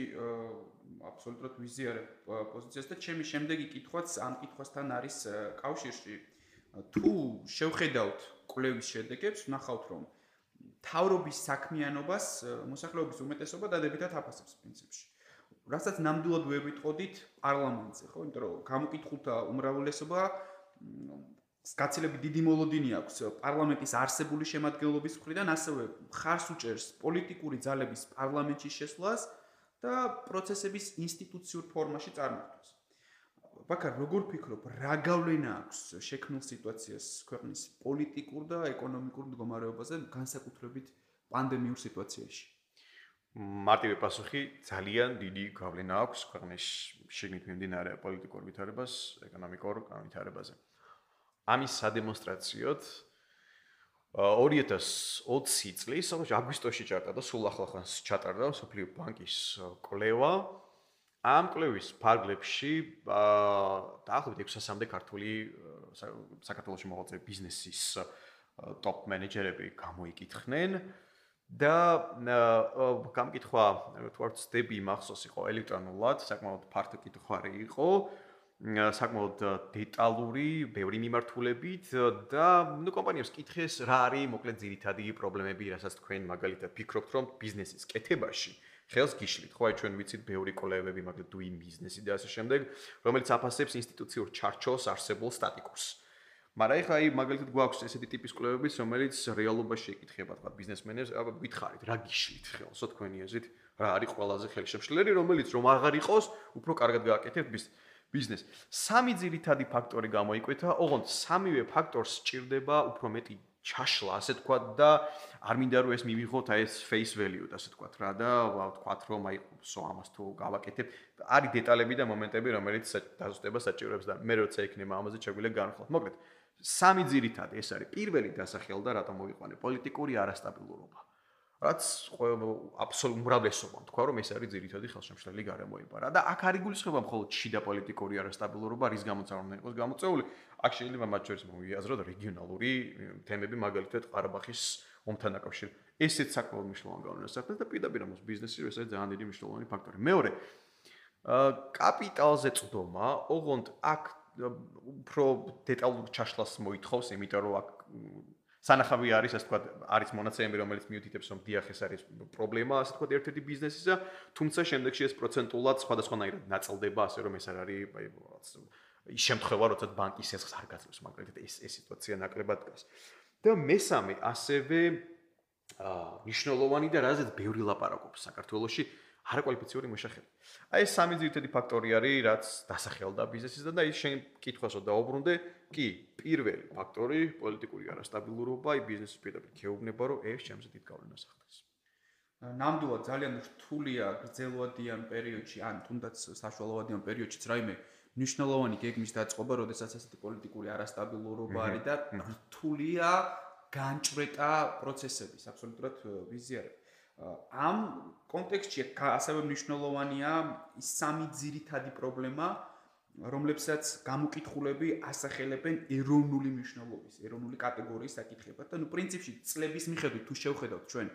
აბსოლუტურად 1.04 1.56
ვიზიარებ 1.60 2.30
პოზიციას 2.52 2.86
და 2.92 2.96
ჩემი 3.06 3.24
შემდეგი 3.30 3.66
კითხვაც 3.74 4.14
ამ 4.24 4.38
კითხვასთან 4.40 4.94
არის 4.98 5.16
კავშირში 5.60 6.14
თუ 6.96 7.12
შევხედავთ 7.56 8.24
კვლევის 8.54 8.88
შედეგებს 8.94 9.44
ვნახავთ 9.50 9.84
რომ 9.92 10.06
თავრობის 10.86 11.42
საქმიანობას 11.48 12.30
მოსახლეობის 12.72 13.22
უმეტესობა 13.26 13.70
დადებითად 13.74 14.16
აფასებს 14.20 14.58
პრინციპში 14.62 15.04
რასაც 15.74 16.00
ნამდვილად 16.06 16.48
ვერ 16.50 16.60
ვიტყოდით 16.68 17.20
პარლამენტზე 17.44 18.10
ხო 18.12 18.24
იმიტომ 18.24 18.42
რომ 18.44 18.58
გამოკითხულთა 18.72 19.36
უმრავლესობა 19.54 20.24
გაცილებით 21.80 22.20
დიდი 22.20 22.40
მოლოდინი 22.44 22.90
აქვს 23.00 23.20
პარლამენტის 23.40 23.92
არსებული 23.96 24.44
შემადგენლობის 24.50 25.14
მხრიდან, 25.20 25.48
ასევე 25.54 25.84
ხარს 26.12 26.46
უჭერს 26.54 26.86
პოლიტიკური 27.00 27.58
ძალების 27.64 28.02
პარლამენტში 28.12 28.70
შესვლას 28.78 29.24
და 29.84 29.94
პროცესების 30.28 30.86
ინსტიტუციურ 31.06 31.64
ფორმაში 31.72 32.10
წარმართვას. 32.18 32.68
ბაქარ, 33.68 33.94
როგორ 33.96 34.26
ფიქრობ, 34.28 34.64
რა 34.80 34.96
გავლენა 35.06 35.52
აქვს 35.64 35.78
შექმნილ 36.04 36.42
სიტუაციას 36.44 37.06
ქვეყნის 37.28 37.60
პოლიტიკურ 37.84 38.42
და 38.50 38.58
ეკონომიკურ 38.74 39.30
მდგომარეობაზე, 39.30 40.00
განსაკუთრებით 40.12 40.90
პანდემიურ 41.32 41.78
სიტუაციაში? 41.84 42.44
მარტივი 43.34 43.96
პასუხი, 43.98 44.42
ძალიან 44.68 45.16
დიდი 45.18 45.44
გავლენა 45.58 45.94
აქვს 46.06 46.20
ქვეყნის 46.30 46.66
შიგნით 47.08 47.48
მიმდინარე 47.50 47.96
პოლიტიკურ 48.04 48.44
ვითარებას, 48.46 48.92
ეკონომიკურ 49.26 49.80
განვითარებაზე. 49.88 50.54
ამის 51.50 51.72
სადემონსტრაციოდ 51.80 52.80
2020 54.14 55.74
წლის 55.82 56.12
აგვისტოში 56.14 56.84
ჩატარდა 56.86 57.18
და 57.18 57.22
სულ 57.26 57.48
ახლახანს 57.50 57.92
ჩატარდა 58.06 58.52
სოფლიო 58.54 58.86
ბანკის 58.94 59.36
კვლევა. 59.82 60.32
ამ 61.24 61.48
კვლევის 61.54 61.86
ფარგლებში 62.04 62.72
დაახლოებით 63.08 64.50
600-მდე 64.52 64.86
ქართული 64.92 65.30
საქართველოს 66.44 66.84
მოღვაწე 66.90 67.20
ბიზნესის 67.24 67.80
ტოპ 68.84 69.08
მენეჯერები 69.08 69.70
გამოიკითხნენ 69.80 70.76
და 71.48 71.76
გამკითხვა 73.16 73.64
თუ 74.12 74.26
არ 74.26 74.34
ვცდები 74.36 74.82
მახსოვს 74.84 75.22
იყო 75.28 75.48
ელექტრონულად, 75.54 76.22
საკმაოდ 76.28 76.62
ფართო 76.72 77.00
კითხვარი 77.04 77.52
იყო. 77.68 77.88
საკმაოდ 78.64 79.40
დეტალური, 79.74 80.64
ბევრი 80.76 80.98
მიმართულებით 81.02 81.90
და 82.32 82.46
ნუ 82.84 82.90
კომპანიებს 82.96 83.32
კითხეს 83.34 83.80
რა 83.88 83.98
არის 84.08 84.30
მოკლედ 84.30 84.56
ძირითადი 84.62 85.08
პრობლემები, 85.20 85.72
რასაც 85.74 85.98
თქვენ 86.00 86.28
მაგალითად 86.30 86.70
ფიქრობთ, 86.78 87.10
რომ 87.16 87.24
ბიზნესის 87.42 87.84
კეთებაში 87.90 88.54
ხელს 88.92 89.12
გიშლით. 89.16 89.52
ხო, 89.56 89.62
აი 89.70 89.74
ჩვენ 89.80 89.92
ვიცით 89.96 90.22
ბევრი 90.28 90.52
კოლეებები, 90.52 91.00
მაგალითად 91.08 91.32
doing 91.32 91.56
business 91.56 91.96
და 92.04 92.16
ასე 92.18 92.28
შემდეგ, 92.28 92.60
რომელიც 93.04 93.28
აფასებს 93.32 93.72
ინსტიტუციურ 93.80 94.28
ჩარჩოს 94.34 94.84
არსებულ 94.92 95.30
სტატიკურს. 95.32 95.84
მაგრამ 96.54 96.78
ეხლა 96.84 96.94
აი 97.02 97.06
მაგალითად 97.18 97.48
გვაქვს 97.50 97.80
ესეთი 97.82 98.06
ტიპის 98.14 98.32
კოლეებიც, 98.38 98.74
რომელიც 98.78 99.14
რეალობაში 99.34 99.88
ეკითხება 99.98 100.32
თქვა 100.38 100.50
ბიზნესმენებს, 100.54 101.10
აბა 101.10 101.30
გითხარით, 101.42 101.82
რა 101.82 101.96
გიშლით 102.06 102.46
ხელსო 102.54 102.86
თქვენი 102.94 103.18
აზრით, 103.26 103.46
რა 103.74 103.88
არის 103.98 104.10
ყველაზე 104.14 104.46
ხელშემშლელი, 104.54 105.10
რომელიც 105.18 105.48
რომ 105.50 105.64
აღარ 105.74 105.94
იყოს, 105.98 106.24
უფრო 106.54 106.72
კარგად 106.78 107.02
გააკეთებთ 107.10 107.50
ბიზნეს. 108.14 108.46
სამი 108.70 109.12
ძირითადი 109.18 109.64
ფაქტორი 109.66 110.08
გამოიკვეთა, 110.14 110.78
ოღონდ 110.78 111.10
სამივე 111.10 111.62
ფაქტორს 111.74 112.22
სჭირდება 112.22 112.76
უფრო 112.94 113.06
მეტი 113.10 113.34
ჩაშლა, 113.64 114.12
ასე 114.20 114.32
თქვა 114.44 114.56
და 114.76 114.90
არ 115.40 115.56
მინდა 115.60 115.78
რომ 115.84 115.92
ეს 115.96 116.02
მივიღოთ 116.04 116.46
აი 116.52 116.60
ეს 116.68 116.74
face 116.84 117.16
value, 117.16 117.48
ასე 117.48 117.72
თქვა 117.72 117.88
რა 117.96 118.10
და 118.20 118.30
ვთქვათ 118.52 119.00
რომ 119.08 119.22
აი 119.30 119.36
სო 119.64 119.80
ამას 119.88 120.08
თუ 120.12 120.22
გავაკეთებ, 120.36 120.86
არის 121.24 121.50
დეტალები 121.56 121.94
და 121.96 122.04
მომენტები, 122.12 122.48
რომელიც 122.60 122.84
დაზუსტება 123.20 123.58
საჭიროებს 123.64 124.06
და 124.10 124.14
მე 124.20 124.34
როცა 124.44 124.60
იქნება 124.68 124.92
ამაზე 125.00 125.16
შეგვიძლია 125.24 125.56
განხილოთ. 125.56 125.88
მოკლედ, 125.96 126.14
სამი 126.60 127.02
ძირითადი 127.08 127.54
ეს 127.64 127.68
არის 127.72 127.88
პირველი 127.96 128.30
დასახელდა, 128.36 128.90
რატომ 129.00 129.14
მოვიყვანე 129.24 129.54
პოლიტიკური 129.64 130.12
არასტაბილურობა. 130.20 130.98
რაც 131.64 131.80
აბსოლუტურად 132.84 133.20
უმრავლესობა 133.24 133.78
თქვა 133.88 134.02
რომ 134.10 134.20
ეს 134.20 134.30
არის 134.36 134.50
ძირითადი 134.52 134.88
ხელშემშლელი 134.92 135.42
გარემოება 135.48 135.96
რა 136.04 136.08
და 136.12 136.20
აქ 136.34 136.40
არ 136.50 136.54
იგულისხმება 136.60 137.00
მხოლოდ 137.06 137.28
შიდა 137.40 137.60
პოლიტიკური 137.64 138.20
არასტაბილურობა 138.20 138.90
რის 138.92 139.04
გამოც 139.08 139.28
არ 139.32 139.40
უნდა 139.44 139.56
იყოს 139.62 139.74
გამოწეული 139.80 140.24
აქ 140.64 140.72
შეიძლება 140.78 141.06
მათ 141.14 141.22
შორის 141.28 141.44
მოვიაზროთ 141.52 142.00
რეგიონალური 142.08 142.72
თემები 143.28 143.56
მაგალითად 143.64 144.08
ყარაბაღის 144.12 144.62
ომთან 145.12 145.36
დაკავშირებით 145.36 145.84
ესეც 146.02 146.34
საკმაოდ 146.34 146.66
მნიშვნელოვანი 146.70 147.04
გავლენას 147.06 147.38
აქვს 147.38 147.58
და 147.60 147.66
პირდაპირ 147.70 148.04
ამას 148.06 148.20
ბიზნესში 148.26 148.66
ეს 148.66 148.78
არის 148.80 148.90
ძალიან 148.94 149.10
დიდი 149.14 149.24
მნიშვნელოვანი 149.30 149.66
ფაქტორი. 149.70 149.96
მეორე 150.08 150.30
კაპიტალზე 151.78 152.50
წვდომა 152.58 153.08
ოღონდ 153.32 153.66
აქ 153.94 154.02
უფრო 154.34 155.24
დეტალურ 155.68 156.06
ჩაშლას 156.10 156.58
მოითხოვს 156.66 157.06
იმიტომ 157.14 157.40
რომ 157.44 157.54
აქ 157.60 157.68
სანახავი 158.64 159.08
არის 159.14 159.32
ასე 159.36 159.46
ვთქვათ 159.46 159.64
არის 159.94 160.10
მონაცემები 160.18 160.56
რომელიც 160.58 160.84
მიუთითებს 160.90 161.26
რომ 161.30 161.38
დიახ 161.46 161.66
ეს 161.70 161.80
არის 161.86 162.02
პრობლემა 162.34 162.74
ასე 162.82 162.92
ვთქვათ 162.96 163.10
ერთ-ერთი 163.18 163.42
ბიზნესისა 163.50 163.94
თუმცა 164.40 164.60
შემდეგში 164.72 165.02
ეს 165.08 165.14
პროცენტულად 165.20 165.76
სხვადასხვანაირად 165.84 166.42
ნაწილდება 166.48 167.00
ასე 167.08 167.20
რომ 167.28 167.36
ეს 167.38 167.46
არ 167.52 167.56
არის 167.64 167.92
აი 167.94 168.08
ის 169.12 169.22
შემთხვევა 169.28 169.66
როცა 169.74 169.86
ბანკის 169.98 170.30
ესხს 170.38 170.54
არ 170.58 170.66
გაწევს 170.72 170.98
მაგრამ 171.04 171.36
ეს 171.44 171.60
ეს 171.66 171.72
სიტუაცია 171.80 172.14
ნაკლებად 172.24 172.58
დგას 172.64 172.86
და 173.44 173.52
მესამე 173.60 174.14
ასევე 174.32 174.80
აა 175.80 176.28
ნიშნულოვანი 176.28 176.88
და 176.92 177.00
რაზეც 177.04 177.28
ბევრი 177.36 177.64
ლაპარაკობს 177.68 178.28
საქართველოსში 178.28 178.84
არაკვალიფიციური 179.24 179.88
მუშახელი. 179.88 180.28
აი 180.76 180.84
ეს 180.84 180.92
სამი 180.96 181.16
ძირითადი 181.20 181.48
ფაქტორი 181.48 181.90
არის, 181.96 182.16
რაც 182.28 182.44
დასახელდა 182.68 183.22
ბიზნესის 183.32 183.64
და 183.72 183.82
ის 183.88 183.96
შენ 183.96 184.14
კითხვასო 184.44 184.80
დაუბრუნდე, 184.84 185.34
კი, 185.72 185.86
პირველი 186.20 186.68
ფაქტორი 186.76 187.20
პოლიტიკური 187.40 187.84
არასტაბილურობა, 187.94 188.68
აი 188.74 188.80
ბიზნესის 188.84 189.18
პირდაპირ 189.24 189.52
ქეუბნება, 189.56 190.04
რომ 190.12 190.18
ეს 190.28 190.40
ჩემს 190.44 190.68
დიდ 190.76 190.84
გავლენას 190.84 191.24
ახდენს. 191.24 191.56
ნამდვილად 192.60 193.02
ძალიან 193.08 193.34
რთულია 193.48 194.06
გრძელვადიან 194.20 195.00
პერიოდში, 195.08 195.58
ან 195.64 195.76
თუნდაც 195.88 196.16
საშუალოვადიან 196.44 197.00
პერიოდშიც 197.08 197.44
რაიმე 197.48 197.74
ნიშნულოვანი 198.14 198.76
გეგმის 198.78 199.12
დაწყობა, 199.14 199.52
როდესაც 199.62 199.90
ასეთი 199.98 200.18
პოლიტიკური 200.22 200.70
არასტაბილურობა 200.74 201.58
არის 201.66 201.82
და 201.88 201.94
რთულია 202.14 203.10
განჭრეტა 203.74 204.50
პროცესების, 204.82 205.42
აბსოლუტურად 205.50 205.96
ვიზიარებ. 206.30 206.74
ამ 207.54 207.76
კონტექსტში 208.30 208.80
ასევე 208.98 209.40
მნიშვნელოვანია 209.46 210.30
სამი 210.78 211.26
ძირითადი 211.40 211.90
პრობლემა, 211.98 212.46
რომლებსაც 213.14 214.02
გამოკითხულები 214.06 214.88
ასახელებენ 215.10 215.76
ეროვნული 215.98 216.50
მნიშვნელობის, 216.54 217.14
ეროვნული 217.26 217.56
კატეგორიის 217.64 218.16
საკითხებად 218.18 218.66
და 218.74 218.76
ნუ 218.82 218.88
პრინციპში 218.90 219.32
წლების 219.50 219.84
მიხედვით 219.94 220.24
თუ 220.26 220.34
შევხედავთ 220.42 220.84
ჩვენ 220.90 221.08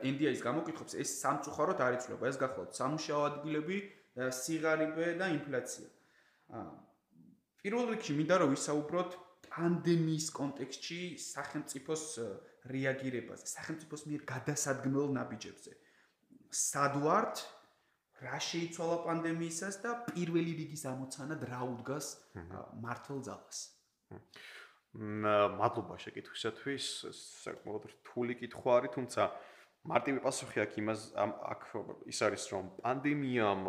NDI-ის 0.00 0.40
გამოკითხებს, 0.40 0.96
ეს 0.96 1.10
სამწუხაროდ 1.20 1.78
არ 1.84 1.92
იცვლება, 2.00 2.24
ეს 2.32 2.36
გახლავთ 2.40 2.72
სამუშაო 2.80 3.22
ადგილები, 3.28 3.76
სიღარიბე 4.16 5.06
და 5.20 5.26
ინფლაცია. 5.36 5.88
პირველ 6.48 7.90
რიგში 7.92 8.12
მინდა 8.18 8.36
რომ 8.42 8.54
ვისაუბროთ 8.54 9.16
პანდემიის 9.48 10.26
კონტექსტში 10.38 11.00
სახელმწიფოს 11.22 12.04
რეაგირებაზე, 12.72 13.44
სახელმწიფოს 13.48 14.02
მიერ 14.08 14.22
გადასადგმელ 14.32 15.06
ნაბიჯებზე. 15.18 15.72
სად 16.52 16.94
ვართ? 17.04 17.36
რა 18.18 18.38
შეიცვალა 18.42 18.96
პანდემიისას 19.06 19.76
და 19.82 19.90
პირველი 20.10 20.52
რიგის 20.58 20.82
ამოცანად 20.90 21.40
რა 21.50 21.60
უდგას 21.70 22.06
მართლ 22.82 23.20
ძალას. 23.28 23.58
მადლობა 24.98 25.94
შეკითხვისათვის. 26.02 26.86
საკმაოდ 27.44 27.84
რთული 27.92 28.34
კითხვა 28.42 28.70
არის, 28.78 28.90
თუმცა 28.96 29.22
მარტივი 29.86 30.20
პასუხი 30.26 30.58
აქვს 30.64 30.76
იმას 30.82 31.00
აქ 31.22 31.62
ის 32.10 32.18
არის 32.26 32.44
რომ 32.52 32.64
პანდემიამ 32.82 33.64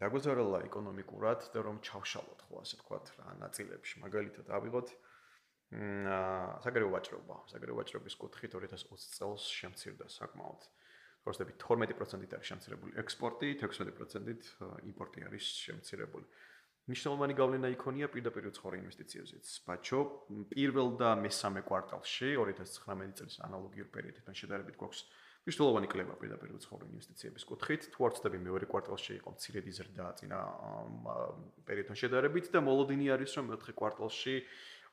დაგვეზარალა 0.00 0.60
ეკონომიკურად 0.68 1.48
და 1.54 1.60
რომ 1.64 1.80
ჩავშალოთ 1.88 2.40
ხო 2.46 2.60
ასე 2.60 2.76
ვთქვათ 2.78 3.06
რა 3.16 3.28
ნაწილებში. 3.40 3.94
მაგალითად 4.04 4.46
ავიღოთ 4.58 4.88
აა 5.74 6.60
საგარეო 6.64 6.90
ვაჭრობა. 6.92 7.36
საგარეო 7.48 7.76
ვაჭრობის 7.80 8.14
კუთხით 8.20 8.52
2020 8.60 9.16
წელს 9.16 9.44
შემცირდა 9.58 10.06
საკმაოდ. 10.12 10.60
პროცენტი 11.24 11.54
12%-ით 11.56 12.32
არის 12.36 12.48
შემცირებული 12.52 12.92
ექსპორტი 13.00 13.48
16%-ით 13.64 14.44
იმპორტი 14.92 15.20
არის 15.24 15.44
შემცირებული. 15.64 16.26
მნიშვნელოვანი 16.84 17.34
გავლენა 17.40 17.68
იქონია 17.72 18.06
პირდაპირ 18.12 18.52
უცხოურ 18.52 18.74
ინვესტიციებზეც. 18.76 19.46
ბაჩო 19.64 20.00
პირველ 20.52 20.88
და 21.00 21.16
მესამე 21.16 21.64
კვარტალში 21.64 22.28
2019 22.36 23.16
წლის 23.24 23.36
ანალოგიურ 23.48 23.88
პერიოდთან 23.88 24.34
შედარებით 24.36 24.76
გვაქვს 24.76 25.00
მნიშვნელოვანი 25.44 25.88
კლება 25.92 26.14
პირდაპირ 26.16 26.52
უცხოურ 26.56 26.82
ინვესტიციების 26.88 27.44
კუთხით. 27.44 27.82
თუ 27.92 28.00
არ 28.08 28.12
ვწდები 28.16 28.38
მეორე 28.48 28.64
კვარტალში 28.64 29.12
იყო 29.20 29.28
მცირედი 29.36 29.72
ზრდა 29.76 30.06
წინა 30.16 30.38
პერიოდთან 31.68 31.96
შედარებით 32.00 32.46
და 32.48 32.58
მოლოდინი 32.64 33.06
არის 33.12 33.30
რომ 33.36 33.44
მეოთხე 33.52 33.72
კვარტალში 33.76 34.34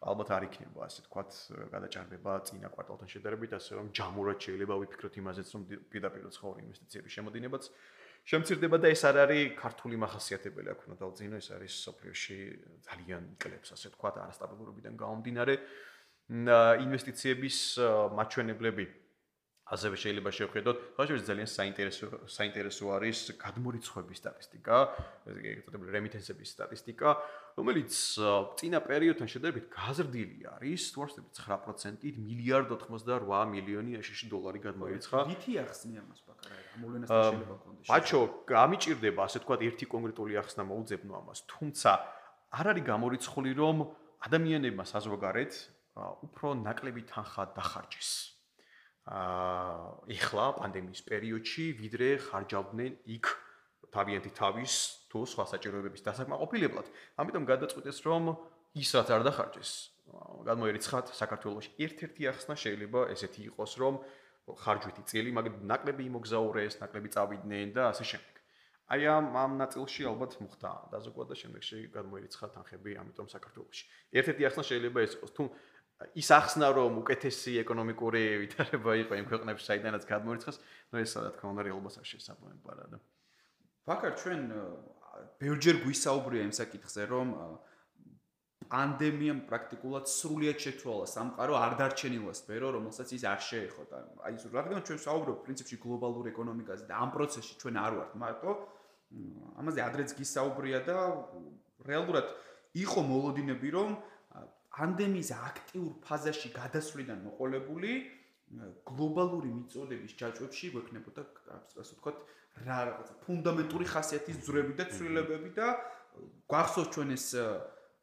ალბათ 0.01 0.29
არ 0.34 0.43
იქნება 0.50 0.79
ასე 0.89 1.00
თქვათ 1.08 1.31
გადაჭარბება 1.72 2.34
წინა 2.51 2.67
კვარტალთან 2.74 3.08
შედარებით, 3.15 3.51
ასე 3.53 3.72
რომ 3.79 3.86
ჯამურად 3.96 4.38
შეიძლება 4.41 4.75
ვიფიქროთ 4.81 5.13
იმაზეც 5.22 5.48
რომ 5.55 5.62
პირდაპირ 5.93 6.24
უცხოურ 6.25 6.55
ინვესტიციების 6.65 7.12
შემოდინებაც 7.15 7.63
შემცირდება 8.22 8.77
და 8.81 8.88
ეს 8.93 9.01
არ 9.08 9.17
არის 9.24 9.53
ქართული 9.58 9.96
מחასიათებელი, 10.01 10.67
აქ 10.74 10.79
უნდა 10.86 10.98
დავძინო, 11.01 11.36
ეს 11.41 11.48
არის 11.58 11.74
სოფლიოში 11.86 12.38
ძალიან 12.86 13.24
კლებს 13.41 13.70
ასე 13.77 13.88
თქვათ 13.93 14.15
არასტაბილურობიდან 14.25 14.93
გამომდინარე 15.00 15.55
ინვესტიციების 16.86 17.58
მაჩვენებლები 18.17 18.86
ასევე 19.71 19.95
შეიძლება 20.03 20.31
შევხედოთ, 20.35 20.77
ხოჭებს 20.99 21.23
ძალიან 21.31 21.47
საინტერესო 21.47 22.05
საინტერესო 22.27 22.85
არის 22.91 23.19
გადმორიცხვების 23.39 24.17
სტატისტიკა, 24.19 24.77
ესე 25.31 25.39
იგი, 25.39 25.51
რემიტენსების 25.95 26.49
სტატისტიკა, 26.55 27.09
რომელიც 27.55 27.91
წინა 28.59 28.79
პერიოდთან 28.83 29.27
შედარებით 29.31 29.65
გაზრდილი 29.71 30.39
არის, 30.59 30.81
თუ 30.91 30.97
არ 31.01 31.09
ვთქვი 31.11 31.31
9%-ით 31.39 32.15
მილიარდ 32.19 32.69
88 32.75 33.47
მილიონი 33.55 33.91
აშშ 34.01 34.19
დოლარი 34.27 34.59
გადმოირიცხა. 34.67 35.19
ვითი 35.31 35.51
ახსნი 35.63 35.95
ამას 36.03 36.19
ბაკარაი, 36.27 36.63
ამოვლენასთან 36.75 37.23
შეიძლება 37.31 37.57
კონდეს. 37.63 37.87
ბაჩო, 37.91 38.19
გამიჭirdება 38.51 39.21
ასე 39.23 39.37
თქვა 39.43 39.55
ერთი 39.71 39.85
კონკრეტული 39.87 40.33
ახსნა 40.43 40.63
მოუძებნო 40.67 41.13
ამას, 41.15 41.39
თუმცა 41.47 41.91
არ 42.59 42.65
არის 42.75 42.83
გამორიცხული 42.91 43.51
რომ 43.55 43.77
ადამიანებმა 44.27 44.83
საზოგადოებრივ 44.83 45.79
უფრო 46.27 46.47
ნაკლები 46.67 47.01
თანხა 47.07 47.43
დახარჯეს. 47.55 48.40
აა 49.10 50.13
ეხლა 50.13 50.46
პანდემიის 50.62 51.01
პერიოდში 51.10 51.65
ვიდრე 51.81 52.10
ხარჯავდნენ 52.22 52.93
იქ 53.17 53.25
თავიანთი 53.91 54.31
თავის 54.38 54.74
თუ 55.12 55.20
სხვა 55.25 55.46
საჭიროებების 55.51 56.05
დასაკმაყოფილებლად. 56.05 56.88
ამიტომ 57.17 57.43
გადაწყვიტეს 57.50 57.98
რომ 58.05 58.24
ის 58.77 58.89
რაც 58.96 59.10
არ 59.12 59.24
დახარჯეს, 59.27 59.72
გადმოერიცხათ 60.48 61.12
საქართველოს 61.17 61.67
ერთ-ერთი 61.75 62.22
ახსნა 62.31 62.55
შეიძლება 62.55 63.01
ესეთი 63.15 63.41
იყოს 63.51 63.74
რომ 63.81 64.00
ხარჯვითი 64.48 65.03
წელი, 65.12 65.31
მაგრამ 65.38 65.55
ნაკლები 65.72 66.03
იმოგზაურეს, 66.08 66.79
ნაკლები 66.81 67.10
წავიდნენ 67.15 67.67
და 67.75 67.84
ასე 67.91 68.05
შემდეგ. 68.12 68.36
აი 68.91 69.01
ამ 69.08 69.25
ამ 69.39 69.51
ნაწილში 69.60 70.03
ალბათ 70.12 70.31
დაზოგვა 70.91 71.24
და 71.31 71.36
შემდეგში 71.41 71.77
გადმოერიცხა 71.96 72.48
თანხები, 72.55 72.91
ამიტომ 73.01 73.27
საქართველოში. 73.31 73.84
ერთ-ერთი 74.20 74.41
ახსნა 74.48 74.63
შეიძლება 74.67 75.00
ეს 75.07 75.14
იყოს 75.16 75.31
თუ 75.31 75.44
ის 76.18 76.29
ახსნა 76.33 76.68
რომ 76.75 77.01
უკეთესი 77.01 77.57
ეკონომიკური 77.61 78.22
ვითარება 78.44 78.92
იყო 79.05 79.14
იმ 79.22 79.25
ქვეყნებში 79.31 79.66
საიდანაც 79.70 80.03
გადმოერცხეს, 80.09 80.57
ნუ 80.92 81.01
ეს 81.01 81.11
რა 81.18 81.31
თქმა 81.37 81.50
უნდა 81.53 81.64
რეალობას 81.68 81.96
არ 82.01 82.07
შესაბამება 82.11 82.72
და 82.92 82.98
ვაკარ 83.90 84.14
ჩვენ 84.22 84.42
ბევრჯერ 85.42 85.77
გვისაუბრია 85.85 86.42
იმ 86.48 86.53
საკითხზე 86.57 87.03
რომ 87.11 87.27
პანდემიამ 88.72 89.40
პრაქტიკულად 89.50 90.05
სრულიად 90.07 90.61
შეცვალა 90.64 91.07
სამყარო 91.11 91.55
არ 91.59 91.74
დარჩენილა 91.81 92.33
სფერო 92.40 92.68
რომელსაც 92.77 93.09
ის 93.18 93.24
არ 93.27 93.42
შეეხო 93.48 93.83
და 93.92 94.00
აი 94.27 94.37
რადგან 94.53 94.85
ჩვენ 94.87 95.00
საუბრობ 95.05 95.42
პრინციპში 95.48 95.77
გლობალურ 95.85 96.29
ეკონომიკაზე 96.31 96.85
და 96.87 97.01
ამ 97.03 97.09
პროცესში 97.16 97.57
ჩვენ 97.61 97.75
არ 97.81 97.98
ვართ. 98.00 98.11
მარტო 98.22 98.51
ამაზე 99.59 99.79
ადრეც 99.87 100.09
გისაუბრია 100.16 100.79
და 100.87 100.98
რეალურად 101.90 102.27
იყო 102.85 103.00
მოლოდინები 103.11 103.70
რომ 103.75 103.90
პანდემიის 104.75 105.31
აქტიურ 105.36 105.92
ფაზაში 106.05 106.50
გადასვლიდან 106.55 107.20
მოყოლებული 107.27 107.92
გლობალური 108.88 109.50
მიწოდების 109.57 110.14
ჯაჭვებში 110.22 110.72
გვექნებოდა 110.75 111.22
ასე 111.55 111.96
ვთქვათ 111.96 112.18
რა 112.68 112.79
რაღაცა 112.88 113.14
ფუნდამენტური 113.25 113.86
ხასიათის 113.92 114.42
ძვრები 114.48 114.74
და 114.79 114.86
ცვლილებები 114.92 115.51
და 115.60 115.68
გვახსოვს 116.51 116.90
ჩვენ 116.96 117.14
ეს 117.16 117.27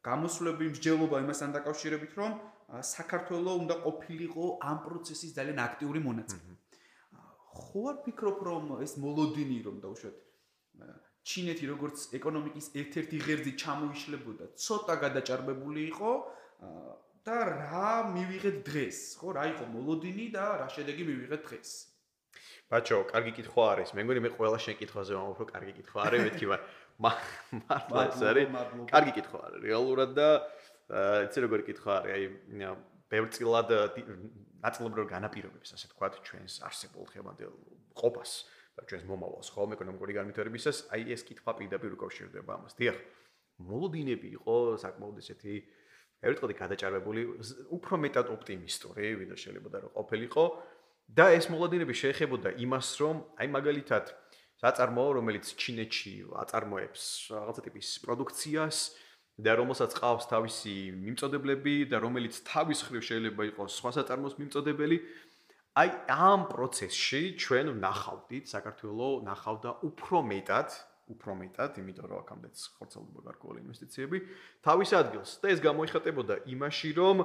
გამოსვლები 0.09 0.69
მსჯელობა 0.73 1.21
იმასთან 1.25 1.53
დაკავშირებით 1.57 2.13
რომ 2.21 2.31
საქართველოს 2.93 3.59
უნდა 3.63 3.75
ყოფილიყო 3.85 4.45
ამ 4.71 4.77
პროცესის 4.85 5.35
ძალიან 5.37 5.59
აქტიური 5.67 5.99
მონაწილე. 6.07 6.53
ხო 7.59 7.81
არ 7.91 7.97
ფიქრობ 8.05 8.37
რომ 8.49 8.65
ეს 8.85 8.93
მოლოდინი 9.03 9.57
რომ 9.67 9.77
დაუშვათ 9.85 10.17
ჩინეთი 11.29 11.65
როგორც 11.69 11.97
ეკონომიკის 12.17 12.67
ერთ-ერთი 12.81 13.17
ღერძი 13.25 13.53
ჩამოიშლებოდა, 13.61 14.45
ცოტა 14.65 14.95
გადაჭარბებული 15.03 15.81
იყო, 15.91 16.11
და 16.59 17.37
რა 17.45 17.91
მივიღეთ 18.15 18.57
დღეს, 18.65 18.99
ხო, 19.19 19.33
რა 19.37 19.43
იყო 19.53 19.65
მოლოდინი 19.69 20.25
და 20.33 20.45
რა 20.63 20.67
შედეგი 20.73 21.03
მივიღეთ 21.09 21.41
დღეს. 21.45 21.71
ბაჩო, 22.69 22.97
კარგი 23.09 23.31
კითხვა 23.37 23.63
არის. 23.73 23.89
მე 23.97 24.01
მგონი 24.05 24.21
მე 24.25 24.29
ყველა 24.37 24.57
შენ 24.61 24.75
კითხვაზე 24.77 25.13
ვამბობ, 25.17 25.39
რომ 25.41 25.49
კარგი 25.49 25.73
კითხვა 25.79 25.99
არის, 26.05 26.21
მეთქი 26.29 26.45
მართლა 27.05 28.01
ეს 28.11 28.21
არის. 28.29 28.47
კარგი 28.91 29.11
კითხვა 29.17 29.39
არის, 29.47 29.59
რეალურად 29.63 30.11
და 30.19 30.27
იცი 31.25 31.39
როგორი 31.45 31.63
კითხვა 31.69 31.91
არის, 32.01 32.11
აი 32.13 32.23
ბევრწილად 33.09 33.69
ნაწილობრივ 34.59 35.05
განაპირობებს, 35.09 35.69
ასე 35.73 35.87
თქვა, 35.95 36.07
ჩვენს 36.19 36.53
არსებულ 36.67 37.05
ხემანდელ 37.09 37.53
ყოფას 37.97 38.31
და 38.77 38.81
ჩვენს 38.85 39.05
მომავალს, 39.09 39.49
ხო, 39.55 39.65
ეკონომიკური 39.79 40.13
განვითარებისას, 40.19 40.91
აი 40.93 41.15
ეს 41.15 41.23
კითხვა 41.25 41.55
პირდაპირ 41.57 41.95
უკავშირდება 41.97 42.51
ამას. 42.59 42.75
დიახ, 42.77 42.97
მოლოდინები 43.65 44.27
იყო 44.39 44.55
საკმაოდ 44.83 45.17
ესეთი 45.23 45.55
ერთყოდი 46.19 46.55
გადაჭარბებული, 46.59 47.21
უფრო 47.71 47.95
მეტად 48.03 48.27
ოპტიმისტური, 48.35 49.07
ვიდრე 49.23 49.37
შეიძლება 49.39 49.77
რომ 49.83 49.91
ყოფილიყო. 49.95 50.45
და 51.09 51.25
ეს 51.33 51.49
მოლოდინები 51.49 51.93
შეეხებოდა 51.97 52.49
იმას, 52.61 52.87
რომ 53.01 53.15
აი 53.41 53.47
მაგალითად 53.49 54.05
საწარმოო, 54.61 55.09
რომელიც 55.17 55.45
ჩინეთში 55.57 56.13
აწარმოებს 56.43 57.03
რაღაცა 57.33 57.61
ტიპის 57.65 57.87
პროდუქციას 58.05 58.77
და 59.39 59.51
რომელსაც 59.57 59.91
ყავს 59.97 60.25
თავისი 60.29 60.75
მიმწოდებლები 61.01 61.75
და 61.89 61.97
რომელიც 62.03 62.43
თავის 62.45 62.79
ხრივ 62.85 63.01
შეიძლება 63.09 63.41
იყოს 63.49 63.71
სხვა 63.79 63.91
საწარმოს 63.97 64.35
მიმწოდებელი, 64.37 64.97
აი 65.79 65.89
ამ 66.11 66.41
პროცესში 66.51 67.21
ჩვენ 67.41 67.65
ვნახავდით 67.79 68.45
საქართველოს 68.53 69.23
ნახავდა 69.25 69.71
უფრო 69.89 70.17
მეტად 70.29 70.69
უფრო 71.13 71.31
მეტად, 71.41 71.77
იმიტომ 71.81 72.07
რომ 72.09 72.19
აქამდეც 72.23 72.55
ხორცელდება 72.77 73.21
გარკვეული 73.29 73.59
ინვესტიციები 73.65 74.17
თავის 74.65 74.89
ადგილს 74.99 75.31
და 75.41 75.45
ეს 75.53 75.59
გამოიხატებოდა 75.65 76.35
იმაში, 76.53 76.89
რომ 76.99 77.17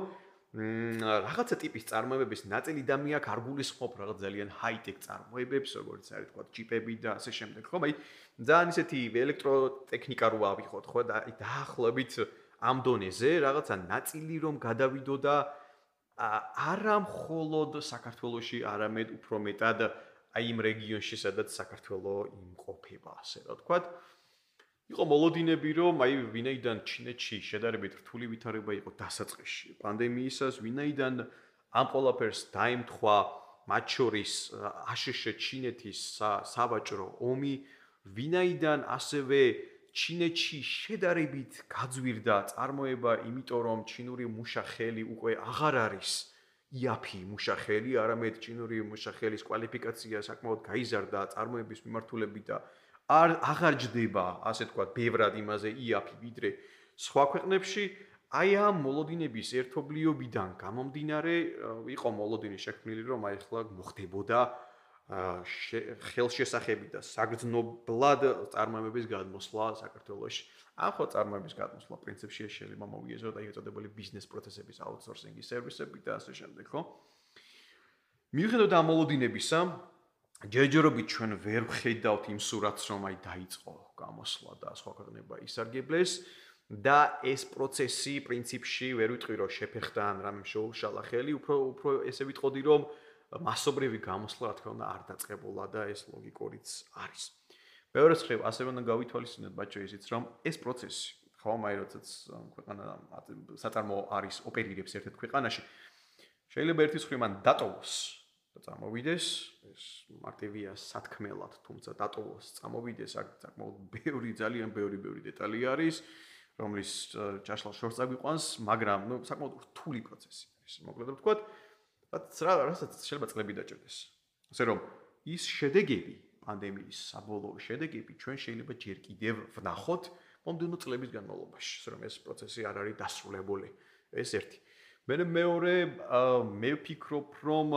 რაღაცა 0.55 1.57
ტიპის 1.59 1.85
წარმოებების 1.91 2.47
ნაწილი 2.47 2.83
და 2.87 2.95
მე 3.03 3.15
აქ 3.19 3.27
არ 3.27 3.41
გულისხმობ 3.43 3.93
რაღაც 3.99 4.19
ძალიან 4.23 4.51
ჰაი-ტექ 4.55 4.97
წარმოებებს, 5.03 5.71
როგორც 5.83 6.05
არის 6.15 6.29
თქვა 6.31 6.45
ჩიპები 6.55 6.95
და 7.03 7.11
ასე 7.19 7.31
შემდეგ, 7.39 7.63
ხომ? 7.67 7.83
აი 7.91 7.93
ძალიან 8.39 8.69
ისეთი 8.71 8.99
ელექტროტექნიკა 9.25 10.27
რო 10.31 10.41
ავიღოთ, 10.55 10.85
ხო? 10.95 11.01
და 11.11 11.15
აი 11.27 11.33
დაახლოებით 11.43 12.13
ამ 12.71 12.77
დონეზე 12.87 13.31
რაღაცა 13.43 13.75
ნაწილი 13.91 14.37
რომ 14.47 14.55
გადავიდო 14.63 15.17
და 15.27 15.37
არა 16.15 16.97
მხოლოდ 17.03 17.83
საქართველოსში, 17.83 18.59
არამედ 18.63 19.09
უფრო 19.19 19.37
მეტად 19.43 19.79
აი 20.35 20.45
იმ 20.51 20.59
რეგიონში, 20.67 21.17
სადაც 21.25 21.49
საქართველოს 21.55 22.33
იმყოფება, 22.35 23.11
ასე 23.23 23.39
რა 23.47 23.55
თქვა. 23.63 23.79
იყო 24.93 25.05
მოლოდინები, 25.09 25.71
რომ 25.81 25.95
აი 26.05 26.15
ვინაიდან 26.35 26.79
ჩინეთში 26.85 27.37
შედარებით 27.51 27.93
რთული 28.03 28.27
ვითარება 28.35 28.73
იყო 28.81 28.91
დასაწყისში 29.01 29.69
პანდემიისას, 29.81 30.61
ვინაიდან 30.61 31.15
ამ 31.75 31.87
ყოლაფერს 31.95 32.41
დაემთხვა 32.53 33.17
მათ 33.71 33.85
შორის 33.97 34.33
აშშ 34.93 35.23
ჩინეთის 35.41 36.01
საბაჭრო 36.53 37.07
ომი, 37.25 37.55
ვინაიდან 38.05 38.85
ასევე 38.85 39.41
ჩინეთში 39.95 40.59
შედარებით 40.67 41.65
გაძვირდა 41.71 42.37
წარმოება, 42.53 43.13
იმიტომ 43.31 43.61
რომ 43.65 43.81
ჩინური 43.89 44.27
მუშა 44.27 44.63
ხელი 44.75 45.03
უკვე 45.15 45.33
აღარ 45.49 45.75
არის 45.87 46.34
იაფი 46.75 47.21
მუშახელი, 47.31 47.93
არამედ 48.03 48.41
ჩინური 48.43 48.81
მუშახელის 48.91 49.47
კვალიფიკაცია 49.47 50.23
საკმაოდ 50.27 50.61
გაიზარდა 50.67 51.21
წარმოების 51.35 51.81
მიმართულებით 51.87 52.45
და 52.51 52.57
არ 53.15 53.31
აღარ 53.53 53.75
ჯდება, 53.85 54.27
ასე 54.51 54.65
თქვა, 54.73 54.85
ბევრად 54.97 55.35
იმაზე 55.39 55.71
იაფი 55.71 56.17
ვიდრე 56.25 56.51
სხვა 56.99 57.25
ქვეყნებში. 57.35 57.85
აი 58.35 58.51
ამ 58.59 58.77
მოლოდინების 58.83 59.49
ერთობლიობიდან 59.63 60.49
გამომდინარე 60.59 61.37
იყო 61.95 62.09
მოლოდინი 62.19 62.59
შექმნილი, 62.59 63.03
რომ 63.07 63.21
აი 63.31 63.35
ახლა 63.39 63.61
მოხდებოდა 63.79 64.39
ხელშესახები 65.05 66.87
და 66.97 67.01
საგრძნობლად 67.05 68.23
წარმოებების 68.57 69.05
გადმოსვლა 69.05 69.67
საქართველოში. 69.85 70.43
ამ 70.81 70.93
ხო 70.97 71.05
წარმოების 71.13 71.55
გადმოსვლა 71.61 71.97
პრინციპში 72.01 72.49
შეიძლება 72.49 72.87
მოვიეზოთ 72.89 73.35
აი 73.37 73.47
ეწოდებული 73.53 73.89
ბიზნეს 73.93 74.25
პროცესების 74.33 74.81
აუთსორსინგის 74.81 75.47
სერვისები 75.53 75.99
და 76.09 76.17
ასე 76.17 76.33
შემდეგ, 76.41 76.65
ხო? 76.73 76.81
მიუხედავად 78.33 78.73
ამ 78.75 78.87
მოლოდინებისა, 78.91 79.61
ჯერჯერობით 80.51 81.07
ჩვენ 81.13 81.31
ვერ 81.45 81.63
ვხედავთ 81.69 82.25
იმ 82.33 82.41
სურათს, 82.41 82.85
რომ 82.91 83.03
აი 83.05 83.17
დაიწყო 83.29 83.73
გამოსვლა 84.01 84.53
და 84.65 84.71
სხვა 84.73 84.93
ქვეყნება 84.99 85.35
ისარგებლეს 85.45 86.13
და 86.65 87.21
ეს 87.21 87.45
პროცესი 87.53 88.25
პრინციპში 88.25 88.89
ვერ 88.99 89.09
ვიტყვი 89.15 89.35
რომ 89.37 89.51
შეფეხდა 89.53 90.03
ან 90.11 90.17
რამე 90.25 90.43
შეუშალა 90.49 91.03
ხელი, 91.13 91.33
უფრო 91.39 91.55
უფრო 91.77 91.91
ესე 92.09 92.25
ვიტყოდი 92.25 92.63
რომ 92.65 92.83
მასობრივი 93.43 93.99
გამოსვლა 94.05 94.47
რა 94.51 94.55
თქმა 94.59 94.71
უნდა 94.75 94.87
არ 94.95 95.01
დაწყებულა 95.11 95.65
და 95.75 95.81
ეს 95.91 96.01
ლოგიკურიც 96.13 96.69
არის. 97.03 97.23
მეორე 97.95 98.15
მხრივ 98.19 98.41
ასევე 98.51 98.69
უნდა 98.75 98.83
გავითვალისწინოთ 98.91 99.55
ბაჭო 99.55 99.81
ისიც 99.87 100.05
რომ 100.11 100.23
ეს 100.51 100.57
პროცესი 100.59 101.05
ხომ 101.45 101.63
აი 101.69 101.75
როდესაც 101.79 102.07
ქვეყანა 102.57 102.85
საწარმო 103.63 103.99
არის 104.19 104.37
ოპერირებს 104.51 104.93
ერთ-ერთ 104.99 105.17
ქვეყანაში 105.21 105.63
შეიძლება 106.55 106.81
ერთის 106.87 107.05
მხრივ 107.07 107.21
მან 107.23 107.33
დატოვოს 107.47 107.93
და 108.55 108.61
წამოვიდეს 108.67 109.27
ეს 109.71 109.83
მარტივია 110.25 110.73
სათქმელად 110.79 111.55
თუმცა 111.67 111.91
დატოვოს 112.01 112.47
წამოვიდეს 112.59 113.13
აქ 113.23 113.29
საკმაოდ 113.45 113.77
ბევრი 113.95 114.31
ძალიან 114.43 114.71
ბევრი 114.75 114.99
ბევრი 115.05 115.23
დეტალი 115.31 115.61
არის 115.75 115.97
რომლის 116.59 116.91
ჩაშლა 117.47 117.73
შორს 117.79 117.99
აგვიყვანს 118.05 118.45
მაგრამ 118.71 119.01
ნუ 119.11 119.17
საკმაოდ 119.31 119.55
რთული 119.69 120.01
პროცესი 120.07 120.45
არის 120.65 120.75
მოკლედ 120.89 121.09
ვთქვათ 121.15 121.41
რაც 121.45 121.64
რა 122.47 122.53
რასაც 122.71 122.93
შეიძლება 123.05 123.29
წლები 123.33 123.53
დაჭერდეს. 123.59 123.97
ასე 124.53 124.63
რომ 124.69 124.79
ის 125.25 125.43
შედეგები 125.49 126.15
პანდემიის 126.45 126.99
საბოლოო 127.11 127.59
შედეგები 127.67 128.13
ჩვენ 128.21 128.37
შეიძლება 128.45 128.73
ჯერ 128.85 128.97
კიდევ 129.07 129.35
ვნახოთ 129.57 130.05
მომდენო 130.45 130.77
წლების 130.85 131.11
განმავლობაში, 131.17 131.73
ასე 131.81 131.89
რომ 131.95 132.01
ეს 132.05 132.15
პროცესი 132.25 132.61
არ 132.69 132.77
არის 132.85 132.97
დასრულებული. 133.01 133.69
ეს 134.13 134.31
ერთი. 134.39 134.59
მე 135.09 135.15
მეორე 135.25 135.75
მე 136.61 136.71
ვფიქრობ 136.81 137.29
რომ 137.45 137.69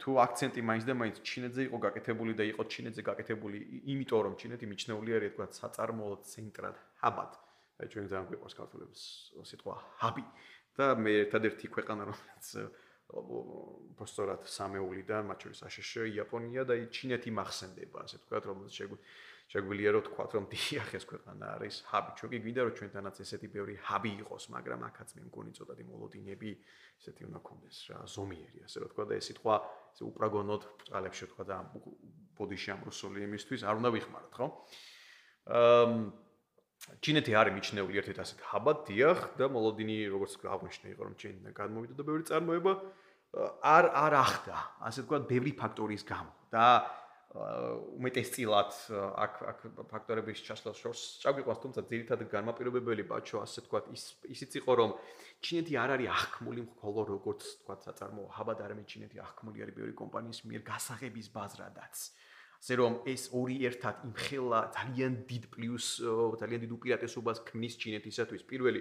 თუ 0.00 0.10
აქცენტი 0.24 0.60
მაინც 0.64 0.84
და 0.88 0.94
მაინც 0.96 1.16
ჩინეთზე 1.28 1.62
იყო 1.68 1.78
გაკეთებული 1.86 2.32
და 2.34 2.44
იყო 2.48 2.62
ჩინეთზე 2.72 3.02
გაკეთებული, 3.04 3.58
იმიტომ 3.92 4.20
რომ 4.26 4.34
ჩინეთი 4.40 4.64
მიჩნეული 4.64 5.10
არის 5.18 5.30
თქვა 5.36 5.46
საწარმოო 5.60 6.14
ცენტრად, 6.24 6.76
ჰაბად. 7.04 7.32
ჩვენ 7.78 8.06
ძალიან 8.10 8.26
გვიყვარს 8.32 8.56
ქართულებს 8.58 9.00
სიტყვა 9.44 9.74
ჰაბი 10.02 10.24
და 10.74 10.86
მე 10.98 11.12
ერთადერთი 11.22 11.66
ქვეყანა 11.70 12.02
რომელიც 12.10 12.46
პოსტორატ 13.08 14.44
სამეულიდან, 14.52 15.24
მათ 15.32 15.44
შორის 15.48 15.60
აშშ, 15.64 15.92
იაპონია 16.12 16.62
და 16.68 16.76
ჩინეთი 16.92 17.30
მახსენდება, 17.32 18.04
ასე 18.04 18.20
ვთქვათ, 18.20 18.44
რომ 18.52 18.58
შეგვიძლია 19.48 19.90
რომ 19.96 20.02
ვთქვათ, 20.04 20.30
რომ 20.36 20.44
დიახ 20.52 20.88
ეს 20.92 21.04
ქვეყანა 21.08 21.44
არის 21.56 21.76
ჰაბი. 21.88 22.10
ჩვენ 22.20 22.30
კი 22.36 22.38
გვინდა 22.44 22.60
რომ 22.68 22.74
ჩვენთანაც 22.78 23.16
ესეთი 23.24 23.48
ბევრი 23.48 23.74
ჰაბი 23.80 24.12
იყოს, 24.28 24.44
მაგრამ 24.52 24.80
აქაც 24.92 25.08
მე 25.16 25.22
მგონი 25.24 25.52
ცოტათი 25.56 25.84
მოლოდინები 25.88 26.50
ესეთი 27.00 27.22
უნდა 27.32 27.40
კონდეს 27.48 27.78
რა, 27.88 27.98
ზომიერი, 28.12 28.60
ასე 28.68 28.76
ვთქვათ 28.84 29.08
და 29.08 29.14
ეს 29.16 29.24
სიტყვა 29.32 29.54
ესე 29.88 30.02
უპრაგონოდ 30.04 30.62
წალებში 30.84 31.22
ვთქვათ 31.32 31.48
და 31.48 31.56
ბოდიში 32.36 32.68
ამ 32.76 32.80
რუსული 32.92 33.18
იმისთვის 33.24 33.64
არ 33.64 33.74
უნდა 33.80 33.90
ვიხმაროთ, 33.96 34.32
ხო? 34.36 34.46
აა 35.48 36.27
ჩინეთი 37.04 37.32
არის 37.38 37.52
მიჩნეული 37.58 37.98
ერთ-ერთ 38.00 38.18
ასეთ 38.22 38.38
ჰაბად, 38.50 38.78
დიახ, 38.88 39.18
და 39.38 39.44
მოლოდინი 39.50 39.96
როგორც 40.14 40.32
აღნიშნე 40.46 40.88
იყო 40.94 41.02
რომ 41.08 41.14
ჩინეთიდან 41.20 41.52
გადმოვიდა 41.58 41.94
და 41.98 42.04
ბევრი 42.08 42.24
წარმოება 42.30 42.72
არ 43.76 43.84
არ 43.92 44.14
ახდა, 44.24 44.56
ასე 44.88 44.98
ვთქვათ, 45.04 45.24
ბევრი 45.28 45.52
ფაქტორის 45.58 46.02
გამო. 46.08 46.32
და 46.48 46.64
უმეტესწილად 47.28 48.72
აქ 49.20 49.34
აქ 49.52 49.58
ფაქტორების 49.92 50.38
ჩასვლა 50.48 50.72
შორს 50.80 51.02
წაგვიყვანს, 51.20 51.60
თუმცა 51.60 51.80
ძირითადად 51.90 52.28
განმაპირობებელი 52.32 53.04
ბაჩო, 53.04 53.44
ასე 53.44 53.68
ვთქვათ, 53.68 53.84
ის 53.92 54.04
ისიც 54.32 54.56
იყო 54.64 54.72
რომ 54.80 54.90
ჩინეთი 55.44 55.74
არ 55.76 55.90
არის 55.98 56.08
ახკმული 56.08 56.62
მხოლოდ 56.72 57.06
როგორც 57.14 57.40
ვთქვათ, 57.44 57.80
საწარმოო. 57.84 58.28
ჰაბად, 58.32 58.58
არამედ 58.64 58.86
ჩინეთი 58.88 59.18
ახკმული 59.28 59.58
არის 59.60 59.74
ბევრი 59.76 59.94
კომპანიის 60.00 60.40
მიერ 60.48 60.62
გასაღების 60.72 61.28
ბაზრადაც. 61.36 61.94
ასე 62.58 62.74
რომ 62.82 62.92
ეს 63.06 63.22
ორი 63.30 63.56
ერთად 63.70 63.94
იმხელა 64.08 64.60
ძალიან 64.78 65.12
დიდ 65.30 65.44
პლუს 65.54 65.86
ძალიან 66.42 66.60
დიდ 66.64 66.72
უპირატესობას 66.78 67.38
ქმნის 67.46 67.74
ჩინეთისათვის. 67.78 68.42
პირველი 68.50 68.80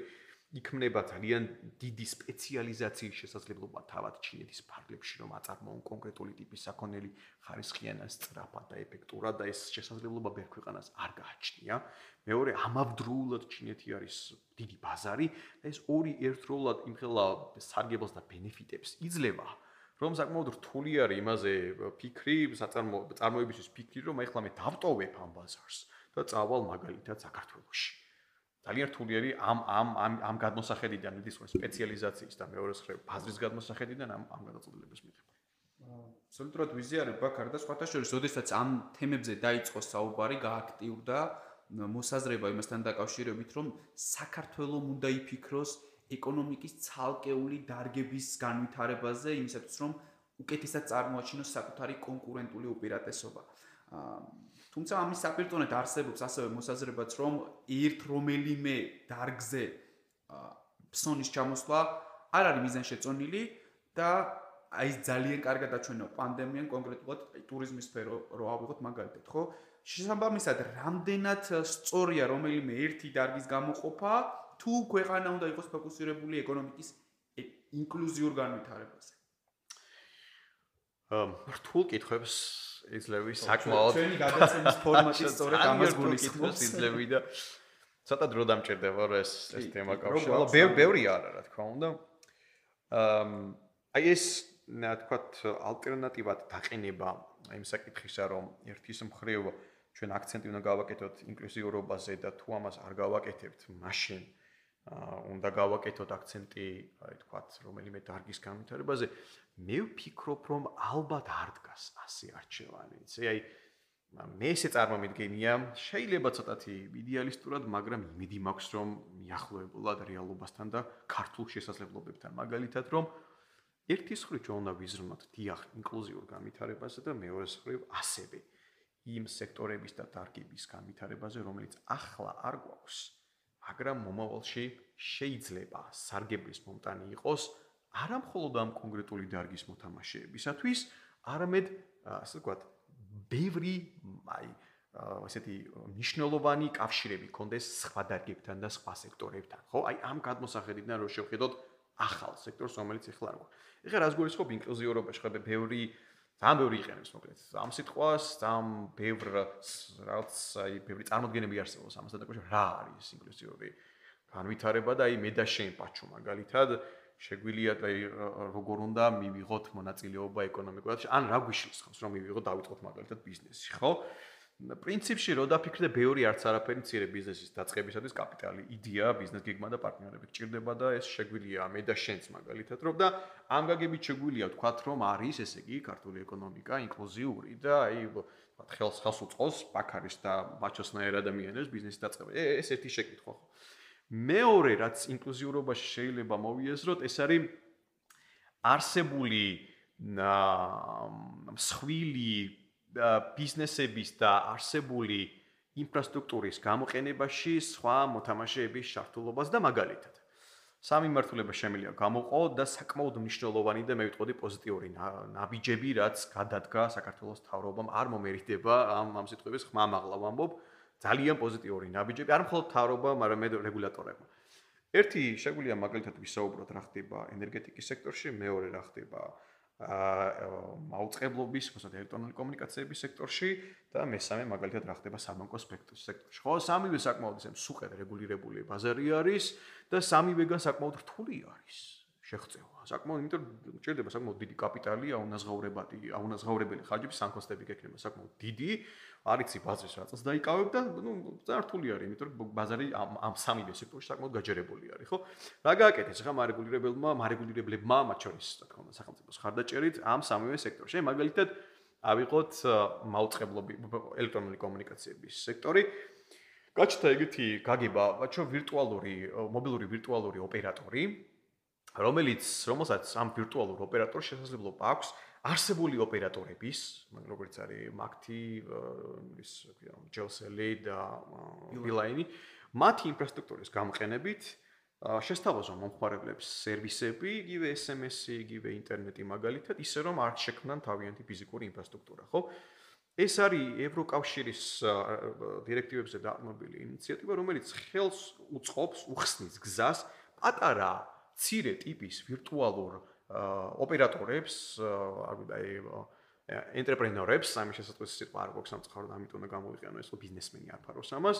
იქმნება 0.55 1.01
ძალიან 1.11 1.43
დიდი 1.75 2.05
სპეციალიზაციის 2.07 3.15
შესაძლებლობა 3.21 3.79
თავად 3.91 4.15
ჩინეთის 4.23 4.61
ფარგლებში, 4.63 5.15
რომ 5.21 5.29
აწარმოონ 5.37 5.81
კონკრეტული 5.83 6.33
ტიპის 6.39 6.61
საქონელი 6.67 7.09
ხარისხიან 7.43 7.99
სწრაფად 8.15 8.65
და 8.71 8.75
ეფექტურად 8.79 9.43
და 9.43 9.49
ეს 9.51 9.67
შესაძლებლობა 9.75 10.29
ბევრ 10.39 10.49
ქვეყანას 10.55 10.87
არ 11.03 11.11
გააჩნია. 11.19 11.75
მეორე 12.31 12.51
ამავდროულად 12.63 13.43
ჩინეთი 13.51 13.87
არის 13.99 14.15
დიდი 14.55 14.75
ბაზარი 14.79 15.27
და 15.61 15.65
ეს 15.67 15.79
ორი 15.91 16.13
ერთდროულად 16.27 16.77
იმხელა 16.95 17.25
სარგებელს 17.67 18.13
და 18.15 18.21
ბენეფიტებს 18.31 18.89
იძლევა. 19.03 19.47
რომ 19.97 20.13
საკმაოდ 20.17 20.47
რთული 20.57 20.91
არის 21.01 21.17
იმაზე 21.21 21.53
ფიქრი, 21.97 22.35
საწარმო 22.57 22.97
წარმოებისთვის 23.17 23.69
ფიქრი, 23.77 24.01
რომ 24.09 24.21
ახლა 24.21 24.41
მე 24.45 24.51
დავტოვებ 24.57 25.13
ამ 25.23 25.31
ბაზარს 25.37 25.77
და 26.13 26.21
წავალ 26.31 26.61
მაგალითად 26.69 27.17
საქართველოში. 27.25 27.89
ძალიან 28.67 28.87
რთული 28.91 29.13
არის 29.17 29.33
ამ 29.39 29.59
ამ 29.79 29.89
ამ 30.05 30.13
ამ 30.29 30.35
გადმოსახედიდან, 30.43 31.13
მიდის 31.17 31.35
რომ 31.39 31.47
სპეციალიზაციის 31.55 32.35
და 32.35 32.45
მეორე 32.53 32.73
მხრივ 32.77 32.97
ბაზრის 33.09 33.37
გადმოსახედიდან 33.43 34.09
ამ 34.11 34.23
ამ 34.27 34.41
გადაწყვეტილებას 34.47 35.01
მიღება. 35.07 35.31
აბსოლუტურად 36.27 36.71
ვიზიარებ 36.77 37.17
ბაქარ 37.23 37.47
და 37.53 37.57
სხვათა 37.63 37.85
შორის, 37.87 38.11
ოდესაც 38.19 38.47
ამ 38.53 38.69
თემებზე 38.97 39.33
დაიწყო 39.45 39.79
საუბარი, 39.81 40.37
გააქტიურდა 40.43 41.19
მოსაზრება 41.95 42.47
იმასთან 42.53 42.81
დაკავშირებით, 42.87 43.49
რომ 43.57 43.67
საქართველოს 43.95 44.83
უნდა 44.93 45.07
იფიქროს 45.19 45.71
ეკონომიკის 46.13 46.73
ცალკეული 46.87 47.57
დარგების 47.67 48.27
განვითარებაზე, 48.41 49.35
იმისათვის 49.41 49.77
რომ 49.83 49.91
უკეთესად 50.43 50.83
წარმოაჩინოს 50.91 51.49
საკუთარი 51.57 51.95
კონკურენტული 52.07 52.67
უპირატესობა. 52.71 53.41
თუმცა 54.73 54.93
ამის 55.01 55.19
საპირწონედ 55.25 55.71
არსებობს 55.73 56.21
ასევე 56.27 56.47
მოსაზრებაც, 56.53 57.11
რომ 57.19 57.33
ერთ 57.67 57.99
რომელიმე 58.11 58.75
დარგზე 59.09 59.63
ფსონის 60.93 61.29
ჩამოსვლა 61.33 61.79
არ 62.37 62.45
არის 62.51 62.63
მიზანშეწონილი 62.67 63.41
და 63.97 64.09
აი 64.77 64.89
ძალიან 65.07 65.41
კარგად 65.41 65.71
აჩვენა 65.79 66.05
პანდემიამ 66.17 66.67
კონკრეტულად 66.71 67.19
ტურიზმის 67.49 67.87
სფერო 67.87 68.15
რო 68.37 68.45
ავიღოთ 68.53 68.79
მაგალითად, 68.87 69.23
ხო? 69.31 69.43
შესაბამისად, 69.87 70.57
რამდენად 70.77 71.43
სწორია 71.63 72.27
რომელიმე 72.27 72.73
ერთი 72.85 73.09
დარგის 73.15 73.47
გამოყოფა 73.47 74.13
თუ 74.61 74.73
ქვეყანა 74.93 75.27
უნდა 75.37 75.45
იყოს 75.53 75.67
ფოკუსირებული 75.73 76.41
ეკონომიკის 76.43 76.89
ინკლუზიურ 77.81 78.33
განვითარებაზე. 78.41 79.13
აა 81.07 81.55
რთულ 81.57 81.83
კითხვებს 81.91 82.33
იძლევი 82.99 83.33
საკმაოდ 83.39 83.93
ჩვენი 83.95 84.17
გადაცემის 84.23 84.77
ფორმატი 84.83 85.23
სწორედ 85.35 85.61
ამას 85.71 85.93
გულისხმობს 85.99 86.59
იძლევი 86.67 87.05
და 87.13 87.19
ცოტა 88.07 88.27
დრო 88.33 88.43
დამჭირდება 88.51 89.03
რომ 89.11 89.21
ეს 89.23 89.31
ეს 89.59 89.65
თემა 89.71 89.95
კავშირდება. 90.03 90.51
ბევრი 90.51 90.75
ბევრი 90.79 91.01
არა 91.15 91.29
რა 91.37 91.41
თქმა 91.47 91.65
უნდა. 91.75 91.89
აა 92.99 93.23
აი 93.95 94.03
ეს 94.15 94.25
რა 94.67 94.91
თქვა 95.03 95.17
ალტერნატივად 95.71 96.39
დაყენება 96.51 97.09
იმ 97.55 97.63
საკითხისა 97.63 98.23
რომ 98.31 98.45
ერთის 98.67 98.99
მხრივ 99.07 99.47
ჩვენ 99.97 100.11
აქცენტი 100.17 100.51
უნდა 100.51 100.61
გავაკეთოთ 100.67 101.15
ინკლუზიურობაზე 101.31 102.13
და 102.23 102.29
თუ 102.39 102.47
ამას 102.59 102.75
არ 102.83 102.93
გავაკეთებთ 102.99 103.61
მაშინ 103.81 104.21
უნდა 104.87 105.49
გავაკეთოთ 105.51 106.11
აქცენტი, 106.15 106.65
აი 107.07 107.15
თქვათ, 107.23 107.47
რომელიმე 107.67 107.99
დარგის 108.07 108.39
განვითარებაზე, 108.39 109.05
მე 109.67 109.77
ვფიქრობ, 109.83 110.41
რომ 110.51 110.63
ალბათ 110.79 111.27
არ 111.27 111.49
დგას 111.59 111.83
ასე 112.07 112.27
არჩევანი. 112.39 112.95
იცი, 113.03 113.21
აი 113.27 113.39
მე 114.39 114.49
ესე 114.55 114.69
წარმომიდგენია, 114.71 115.53
შეიძლება 115.75 116.29
ცოტათი 116.37 116.75
იდეალისტურად, 117.03 117.67
მაგრამ 117.67 118.01
იმედი 118.15 118.39
მაქვს, 118.47 118.67
რომ 118.77 118.89
მიახლოებულად 119.27 119.99
რეალობასთან 120.07 120.67
და 120.71 120.79
ქართულ 121.11 121.45
შესაძლებლობებთან, 121.51 122.31
მაგალითად, 122.39 122.85
რომ 122.95 123.11
ერთის 123.91 124.21
ხრი 124.27 124.39
ჩვენ 124.47 124.57
უნდა 124.63 124.73
ვიზრუნოთ 124.79 125.21
დიახ 125.35 125.61
ინკლუზიურ 125.83 126.23
განვითარებაზე 126.31 126.99
და 127.03 127.11
მეორეს 127.19 127.53
ხრი 127.59 127.75
ასევე 127.99 128.39
იმ 129.07 129.23
სექტორების 129.31 129.93
და 129.99 130.03
დარგების 130.15 130.63
განვითარებაზე, 130.71 131.43
რომელიც 131.43 131.73
ახლა 131.91 132.31
არ 132.47 132.55
გვაქვს. 132.63 132.97
მაგრამ 133.67 133.97
მომავალში 134.07 134.65
შეიძლება 134.97 135.81
სარგებლის 135.93 136.59
მომტანი 136.65 137.11
იყოს 137.17 137.43
არა 137.97 138.17
მხოლოდ 138.23 138.53
ამ 138.61 138.71
კონკრეტული 138.77 139.27
დარგის 139.31 139.63
მოთამაშეებისათვის, 139.67 140.79
არამედ 141.33 141.65
ასე 142.07 142.39
ვთქვათ, 142.39 142.61
ბევრი 143.31 143.75
აი 144.37 144.47
ესეთი 144.97 145.55
ნიშნულოვანი 145.97 146.67
კავშირები 146.73 147.27
კონდეს 147.29 147.65
სხვა 147.83 148.03
დარგებთან 148.11 148.63
და 148.63 148.69
სხვა 148.73 148.93
სექტორებთან. 149.03 149.61
ხო? 149.69 149.79
აი 149.91 149.95
ამ 150.09 150.17
გადმოსახედიდან 150.25 150.97
რო 151.03 151.09
შევხედოთ 151.11 151.53
ახალ 152.01 152.33
სექტორს, 152.37 152.77
რომელიც 152.81 153.05
ახლა 153.13 153.29
რა. 153.35 153.45
ეხლა 153.85 153.99
რას 154.05 154.15
გულისხმობ 154.17 154.49
ინკლუზიურობაში, 154.57 155.21
ხება 155.21 155.39
ბევრი 155.41 155.81
ძალიან 156.37 156.57
ბევრი 156.61 156.77
იყენებს 156.77 157.11
მოკლედ. 157.17 157.39
ამ 157.57 157.71
სიტყვას, 157.73 158.25
ძალიან 158.37 158.65
ბევრ 158.93 159.25
რაღაც 160.05 160.35
აი 160.61 160.73
ბევრი 160.85 161.03
წარმოდგენები 161.09 161.55
არსებობს 161.65 161.97
ამასთან 161.97 162.19
დაკავშირებით, 162.21 162.51
რა 162.53 162.65
არის 162.77 163.07
ინკლუზიური 163.17 163.69
განვითარება 164.37 164.91
და 164.93 165.03
აი 165.09 165.15
მე 165.17 165.31
და 165.33 165.45
შენ 165.49 165.71
პაჩო 165.81 166.05
მაგალითად 166.13 166.69
შეგვიძლია 167.17 167.73
აი 167.81 167.97
როგორ 168.53 168.77
უნდა 168.85 169.05
მივიღოთ 169.17 169.65
მონაწილეობა 169.73 170.39
ეკონომიკურად, 170.53 171.09
ან 171.09 171.23
რა 171.33 171.39
გვიშლის 171.41 171.79
ხავს 171.81 171.99
რომ 172.05 172.11
მივიღოთ 172.13 172.43
დავიწყოთ 172.45 172.79
მაგალითად 172.85 173.19
ბიზნესი, 173.25 173.67
ხო? 173.81 173.91
პრინციპში 174.57 175.35
რო 175.37 175.45
დაფიქრდე, 175.53 175.87
ბევრი 175.93 176.23
არც 176.25 176.41
არაფერი 176.49 176.81
მცირე 176.81 177.07
ბიზნესის 177.13 177.53
დაწყებისათვის 177.53 178.13
კაპიტალი, 178.17 178.63
იდეა, 178.73 179.11
ბიზნეს 179.21 179.43
გეგმა 179.45 179.69
და 179.69 179.77
პარტნიორები 179.77 180.25
გჭირდება 180.33 180.73
და 180.81 180.87
ეს 180.97 181.05
შეგვიძლია 181.13 181.67
მე 181.69 181.81
და 181.85 181.93
შენც 181.93 182.23
მაგალითად 182.33 182.79
რომ 182.81 182.95
და 182.97 183.07
ამ 183.53 183.63
გაგებით 183.69 184.01
შეგვიძლია 184.09 184.49
ვთქვათ 184.49 184.77
რომ 184.89 184.99
არის 185.13 185.37
ესე 185.45 185.61
იგი 185.61 185.77
ქართული 185.85 186.25
ეკონომიკა 186.25 186.75
ინკლუზიური 186.89 187.53
და 187.61 187.73
აი 187.85 188.01
ვთქვათ 188.17 188.69
ხელს 188.73 188.97
ხელს 189.05 189.19
უწყოს 189.29 189.57
პაკარის 189.77 190.17
და 190.25 190.33
ბაჩოსნაერ 190.57 191.21
ადამიანებს 191.21 191.69
ბიზნესის 191.69 192.01
დაწყება. 192.01 192.29
ეს 192.33 192.67
ერთი 192.73 192.89
შეკითხვა 192.97 193.33
ხო. 193.37 193.45
მეორე 194.09 194.73
რაც 194.81 194.97
ინკლუზიურობაში 195.13 195.85
შეიძლება 196.01 196.35
მოვიაზროთ, 196.41 196.99
ეს 197.05 197.15
არის 197.21 197.43
არსებული 198.65 199.45
მსხვილი 201.53 202.33
ბიზნესების 203.37 204.09
და 204.21 204.31
არსებული 204.53 205.19
ინფრასტრუქტურის 205.77 206.57
გამოყენებაში 206.63 207.53
სხვა 207.71 207.97
მოთამაშეების 208.13 208.93
შართულობას 208.93 209.51
და 209.53 209.59
მაგალითად 209.67 210.17
სამი 210.87 211.09
მართულება 211.09 211.53
შემიძლია 211.57 211.91
გამოყო 211.99 212.41
და 212.57 212.65
საკმაოდ 212.69 213.15
მნიშვნელოვანი 213.21 213.83
და 213.89 213.93
მე 213.97 214.05
ვიტყოდი 214.07 214.33
პოზიტიური 214.41 214.89
ნაბიჯები 215.33 215.89
რაც 215.99 216.25
გადადგა 216.33 216.83
საქართველოს 216.95 217.41
თავრობამ 217.49 217.89
არ 218.01 218.11
მომერიდდება 218.13 218.75
ამ 218.93 219.17
ამ 219.21 219.27
სიტყვების 219.31 219.67
ხმა 219.69 219.85
მაღლა 219.93 220.17
ვამბობ. 220.23 220.51
ძალიან 220.97 221.37
პოზიტიური 221.41 221.87
ნაბიჯები 221.93 222.31
არ 222.33 222.43
მხოლოდ 222.45 222.65
თავრობა 222.73 223.09
მაგრამ 223.21 223.39
მე 223.43 223.47
რეგულატორებმა. 223.67 224.27
ერთი 224.97 225.23
შეგვიძლია 225.43 225.75
მაგალითად 225.81 226.15
ვისაუბროთ 226.23 226.69
რა 226.77 226.81
ხდება 226.87 227.17
ენერგეტიკის 227.35 227.85
სექტორში 227.91 228.31
მეორე 228.37 228.67
რა 228.73 228.81
ხდება 228.87 229.21
მაუწყებლობის, 229.77 231.65
ხო, 231.69 231.89
ელექტრონული 231.93 232.33
კომუნიკაციების 232.33 233.01
სექტორში 233.05 233.49
და 233.93 234.07
მესამე 234.09 234.43
მაგალითად 234.49 234.89
რა 234.89 234.95
ხდება 234.97 235.21
საბანკო 235.21 235.57
სექტორში. 235.61 236.41
ხო, 236.41 236.57
სამივე 236.57 236.97
საკმაოდ 236.97 237.37
ისე 237.37 237.53
მსუყედ 237.53 237.93
რეგულირებული 238.01 238.65
ბაზარი 238.65 239.05
არის 239.21 239.45
და 239.93 240.01
სამივეგან 240.01 240.59
საკმაოდ 240.65 240.95
რთული 241.05 241.45
არის. 241.45 241.77
შეღწევა. 242.27 242.83
საკმაოდ, 242.87 243.19
იმიტომ 243.23 243.43
ჭირდება 243.83 244.11
საკმაოდ 244.11 244.37
დიდი 244.43 244.55
კაპიტალი, 244.59 245.07
აუნაზღაურებადი, 245.15 245.97
აუნაზღაურებელი 246.17 246.83
ხარჯები, 246.87 247.15
სანკოსტები 247.15 247.63
გექნება 247.71 247.97
საკმაოდ 248.03 248.31
დიდი. 248.43 248.71
არიცი 249.33 249.59
ბაზრის 249.65 249.95
რაცაც 249.99 250.21
დაიკავებ 250.27 250.67
და 250.73 250.79
ნუ 250.87 251.11
ზართული 251.47 251.87
არის, 251.93 252.07
იმიტომ 252.07 252.29
რომ 252.31 252.49
ბაზარი 252.57 252.87
ამ 252.95 253.11
ამ 253.27 253.33
სამივე 253.35 253.73
სექტორში 253.79 254.07
საკმაოდ 254.11 254.33
გაჯერებული 254.37 254.85
არის, 254.95 255.07
ხო? 255.11 255.17
რა 255.67 255.73
გააკეთეს 255.81 256.21
ახლა 256.23 256.33
მარეგულირებელმა, 256.41 257.09
მარეგულირებლებმა, 257.21 257.97
მათ 258.11 258.19
შორის, 258.27 258.47
რა 258.61 258.65
თქმა 258.71 258.81
უნდა, 258.87 258.93
სახელმწიფოს 258.99 259.37
ხარდაჭერით 259.43 259.95
ამ 260.07 260.21
სამივე 260.23 260.57
სექტორში. 260.65 260.97
მაგალითად, 261.11 261.49
ავიღოთ 262.07 262.53
მაუწყებლობი 263.13 263.73
ელექტრონული 264.21 264.57
კომუნიკაციების 264.61 265.35
სექტორი. 265.47 265.81
გაჩნდა 266.77 267.07
ეგეთი 267.17 267.45
გაგება, 267.65 268.05
ბაჩო 268.21 268.43
ვირტუალური, 268.53 269.15
მობილური 269.49 269.85
ვირტუალური 269.89 270.39
ოპერატორი, 270.45 271.03
რომელიც 271.97 272.45
რომელსაც 272.69 273.05
ამ 273.17 273.33
ვირტუალურ 273.33 273.81
ოპერატორს 273.81 274.29
შესაძლებლობა 274.29 274.83
აქვს 274.93 275.09
არსებული 275.47 275.99
ოპერატორების, 276.03 276.79
როგორც 277.27 277.59
არის 277.63 277.91
Makti, 277.95 278.43
ის 279.39 279.51
JCL 280.11 280.59
და 280.85 280.99
Beeline, 281.83 282.27
მათი 282.77 283.13
ინფრასტრუქტურის 283.13 283.71
გამოყენებით 283.71 284.49
შესთავაზონ 284.97 285.77
მომხმარებლებს 285.83 286.47
სერვისები, 286.65 287.33
იგივე 287.43 287.69
SMS-ი, 287.77 288.33
იგივე 288.43 288.73
ინტერნეტი 288.81 289.23
მაგალითად, 289.29 289.79
ისე 289.81 290.03
რომ 290.09 290.19
არ 290.25 290.33
შექმნან 290.41 290.81
თავიანთი 290.83 291.23
ფიზიკური 291.27 291.69
ინფრასტრუქტურა, 291.69 292.25
ხო? 292.33 292.41
ეს 293.17 293.33
არის 293.41 293.81
ევროკავშირის 293.87 294.61
დირექტივებზე 295.69 296.17
დაკმობილი 296.21 296.77
ინიციატივა, 296.85 297.33
რომელიც 297.39 297.71
ხელს 297.89 298.19
უწყობს, 298.57 299.05
უხსნის 299.13 299.57
გზას 299.61 300.03
პატარა 300.37 300.91
ცირე 301.37 301.77
ტიპის 301.81 302.25
ვირტუალურ 302.29 303.01
ოპერატორებს, 303.27 304.55
აი 304.77 305.71
ენტერპრენორებს, 306.79 307.49
სამი 307.51 307.75
შესაძლოა 307.75 308.07
სიტყვა 308.07 308.39
არ 308.39 308.51
გვაქვს 308.55 308.71
სამწუხაროდ, 308.71 309.11
ამიტომ 309.17 309.39
უნდა 309.41 309.49
გამოვიყენო 309.51 309.97
ეს 309.99 310.09
ბიზნესმენი 310.15 310.67
არ 310.71 310.81
ფაროს 310.87 311.11
ამას. 311.17 311.37